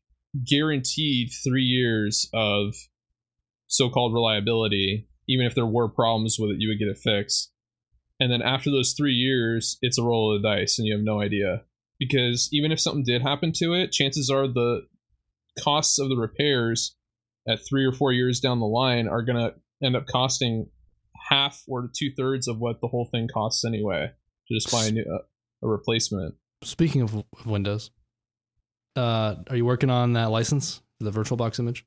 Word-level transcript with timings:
guaranteed 0.46 1.30
three 1.44 1.64
years 1.64 2.28
of 2.32 2.74
so-called 3.66 4.14
reliability 4.14 5.08
even 5.28 5.46
if 5.46 5.54
there 5.54 5.66
were 5.66 5.88
problems 5.88 6.36
with 6.38 6.50
it 6.50 6.56
you 6.60 6.68
would 6.68 6.78
get 6.78 6.88
it 6.88 6.98
fixed 6.98 7.52
and 8.20 8.30
then 8.30 8.42
after 8.42 8.70
those 8.70 8.94
three 8.96 9.14
years 9.14 9.78
it's 9.82 9.98
a 9.98 10.02
roll 10.02 10.34
of 10.34 10.42
the 10.42 10.48
dice 10.48 10.78
and 10.78 10.86
you 10.86 10.94
have 10.94 11.04
no 11.04 11.20
idea 11.20 11.62
because 11.98 12.48
even 12.52 12.72
if 12.72 12.80
something 12.80 13.04
did 13.04 13.22
happen 13.22 13.52
to 13.52 13.74
it 13.74 13.92
chances 13.92 14.30
are 14.30 14.46
the 14.46 14.82
costs 15.58 15.98
of 15.98 16.08
the 16.08 16.16
repairs 16.16 16.96
at 17.48 17.58
three 17.68 17.84
or 17.84 17.92
four 17.92 18.12
years 18.12 18.40
down 18.40 18.60
the 18.60 18.66
line 18.66 19.08
are 19.08 19.22
going 19.22 19.38
to 19.38 19.54
end 19.84 19.96
up 19.96 20.06
costing 20.06 20.66
half 21.28 21.62
or 21.68 21.90
two 21.96 22.10
thirds 22.16 22.48
of 22.48 22.58
what 22.58 22.80
the 22.80 22.88
whole 22.88 23.08
thing 23.10 23.28
costs 23.32 23.64
anyway 23.64 24.10
to 24.48 24.54
just 24.54 24.70
buy 24.70 24.86
a, 24.86 24.90
new, 24.90 25.04
a 25.62 25.66
replacement. 25.66 26.34
Speaking 26.62 27.02
of, 27.02 27.14
of 27.14 27.46
Windows, 27.46 27.90
uh, 28.96 29.36
are 29.48 29.56
you 29.56 29.64
working 29.64 29.90
on 29.90 30.14
that 30.14 30.30
license 30.30 30.82
for 30.98 31.04
the 31.04 31.10
VirtualBox 31.10 31.58
image? 31.58 31.84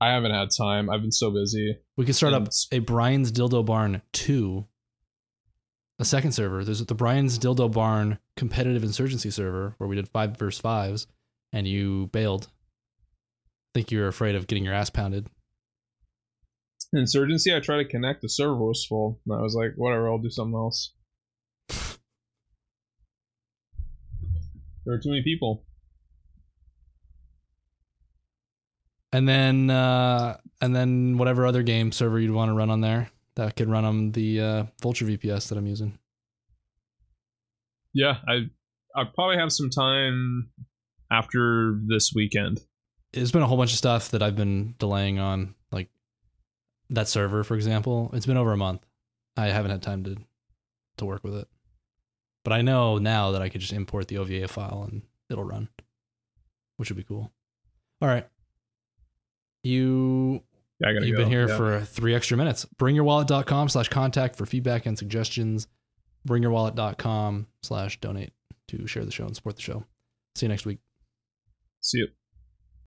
I 0.00 0.12
haven't 0.12 0.32
had 0.32 0.48
time. 0.50 0.90
I've 0.90 1.00
been 1.00 1.12
so 1.12 1.30
busy. 1.30 1.76
We 1.96 2.04
could 2.04 2.16
start 2.16 2.34
up 2.34 2.48
a 2.72 2.80
Brian's 2.80 3.30
Dildo 3.30 3.64
Barn 3.64 4.02
2, 4.12 4.66
a 6.00 6.04
second 6.04 6.32
server. 6.32 6.64
There's 6.64 6.84
the 6.84 6.94
Brian's 6.94 7.38
Dildo 7.38 7.70
Barn 7.70 8.18
competitive 8.36 8.82
insurgency 8.82 9.30
server 9.30 9.74
where 9.78 9.88
we 9.88 9.94
did 9.94 10.08
five 10.08 10.36
versus 10.36 10.60
fives 10.60 11.06
and 11.52 11.68
you 11.68 12.08
bailed. 12.08 12.48
I 12.48 13.78
think 13.78 13.92
you 13.92 14.00
were 14.00 14.08
afraid 14.08 14.34
of 14.34 14.48
getting 14.48 14.64
your 14.64 14.74
ass 14.74 14.90
pounded. 14.90 15.28
Insurgency, 16.92 17.54
I 17.54 17.60
tried 17.60 17.84
to 17.84 17.88
connect. 17.88 18.22
The 18.22 18.28
server 18.28 18.56
was 18.56 18.84
full. 18.84 19.20
And 19.24 19.38
I 19.38 19.40
was 19.40 19.54
like, 19.54 19.74
whatever, 19.76 20.10
I'll 20.10 20.18
do 20.18 20.30
something 20.30 20.54
else. 20.54 20.92
There 24.84 24.94
are 24.94 24.98
too 24.98 25.10
many 25.10 25.22
people. 25.22 25.64
And 29.12 29.28
then, 29.28 29.70
uh, 29.70 30.38
and 30.60 30.74
then 30.74 31.18
whatever 31.18 31.46
other 31.46 31.62
game 31.62 31.92
server 31.92 32.18
you'd 32.18 32.30
want 32.30 32.48
to 32.48 32.54
run 32.54 32.70
on 32.70 32.80
there 32.80 33.10
that 33.34 33.56
could 33.56 33.68
run 33.68 33.84
on 33.84 34.12
the 34.12 34.40
uh, 34.40 34.64
Vultr 34.82 35.16
VPS 35.16 35.48
that 35.48 35.58
I'm 35.58 35.66
using. 35.66 35.98
Yeah, 37.94 38.16
I 38.26 38.46
I 38.94 39.04
probably 39.14 39.36
have 39.36 39.52
some 39.52 39.70
time 39.70 40.50
after 41.10 41.78
this 41.86 42.12
weekend. 42.14 42.60
There's 43.12 43.32
been 43.32 43.42
a 43.42 43.46
whole 43.46 43.58
bunch 43.58 43.72
of 43.72 43.78
stuff 43.78 44.10
that 44.10 44.22
I've 44.22 44.36
been 44.36 44.74
delaying 44.78 45.18
on, 45.18 45.54
like 45.70 45.88
that 46.90 47.08
server, 47.08 47.44
for 47.44 47.54
example. 47.54 48.10
It's 48.14 48.26
been 48.26 48.38
over 48.38 48.52
a 48.52 48.56
month. 48.56 48.84
I 49.36 49.46
haven't 49.46 49.70
had 49.70 49.82
time 49.82 50.04
to 50.04 50.16
to 50.98 51.04
work 51.04 51.22
with 51.24 51.34
it, 51.34 51.48
but 52.44 52.52
I 52.52 52.62
know 52.62 52.98
now 52.98 53.30
that 53.32 53.42
I 53.42 53.48
could 53.48 53.60
just 53.60 53.72
import 53.72 54.08
the 54.08 54.18
OVA 54.18 54.48
file 54.48 54.86
and 54.90 55.02
it'll 55.30 55.44
run, 55.44 55.68
which 56.76 56.90
would 56.90 56.96
be 56.96 57.02
cool. 57.04 57.30
All 58.00 58.08
right, 58.08 58.26
you 59.62 60.42
I 60.84 60.90
you've 60.90 61.16
go. 61.16 61.22
been 61.22 61.28
here 61.30 61.48
Yeah. 61.48 61.56
for 61.56 61.80
three 61.82 62.14
extra 62.14 62.36
minutes. 62.36 62.66
Bringyourwallet.com 62.76 63.68
slash 63.68 63.88
contact 63.88 64.36
for 64.36 64.46
feedback 64.46 64.86
and 64.86 64.98
suggestions. 64.98 65.68
Bringyourwallet.com 66.28 67.46
slash 67.62 68.00
donate 68.00 68.32
to 68.68 68.86
share 68.86 69.04
the 69.04 69.12
show 69.12 69.24
and 69.26 69.34
support 69.36 69.56
the 69.56 69.62
show. 69.62 69.84
See 70.34 70.46
you 70.46 70.50
next 70.50 70.66
week. 70.66 70.78
See 71.80 71.98
you. 71.98 72.08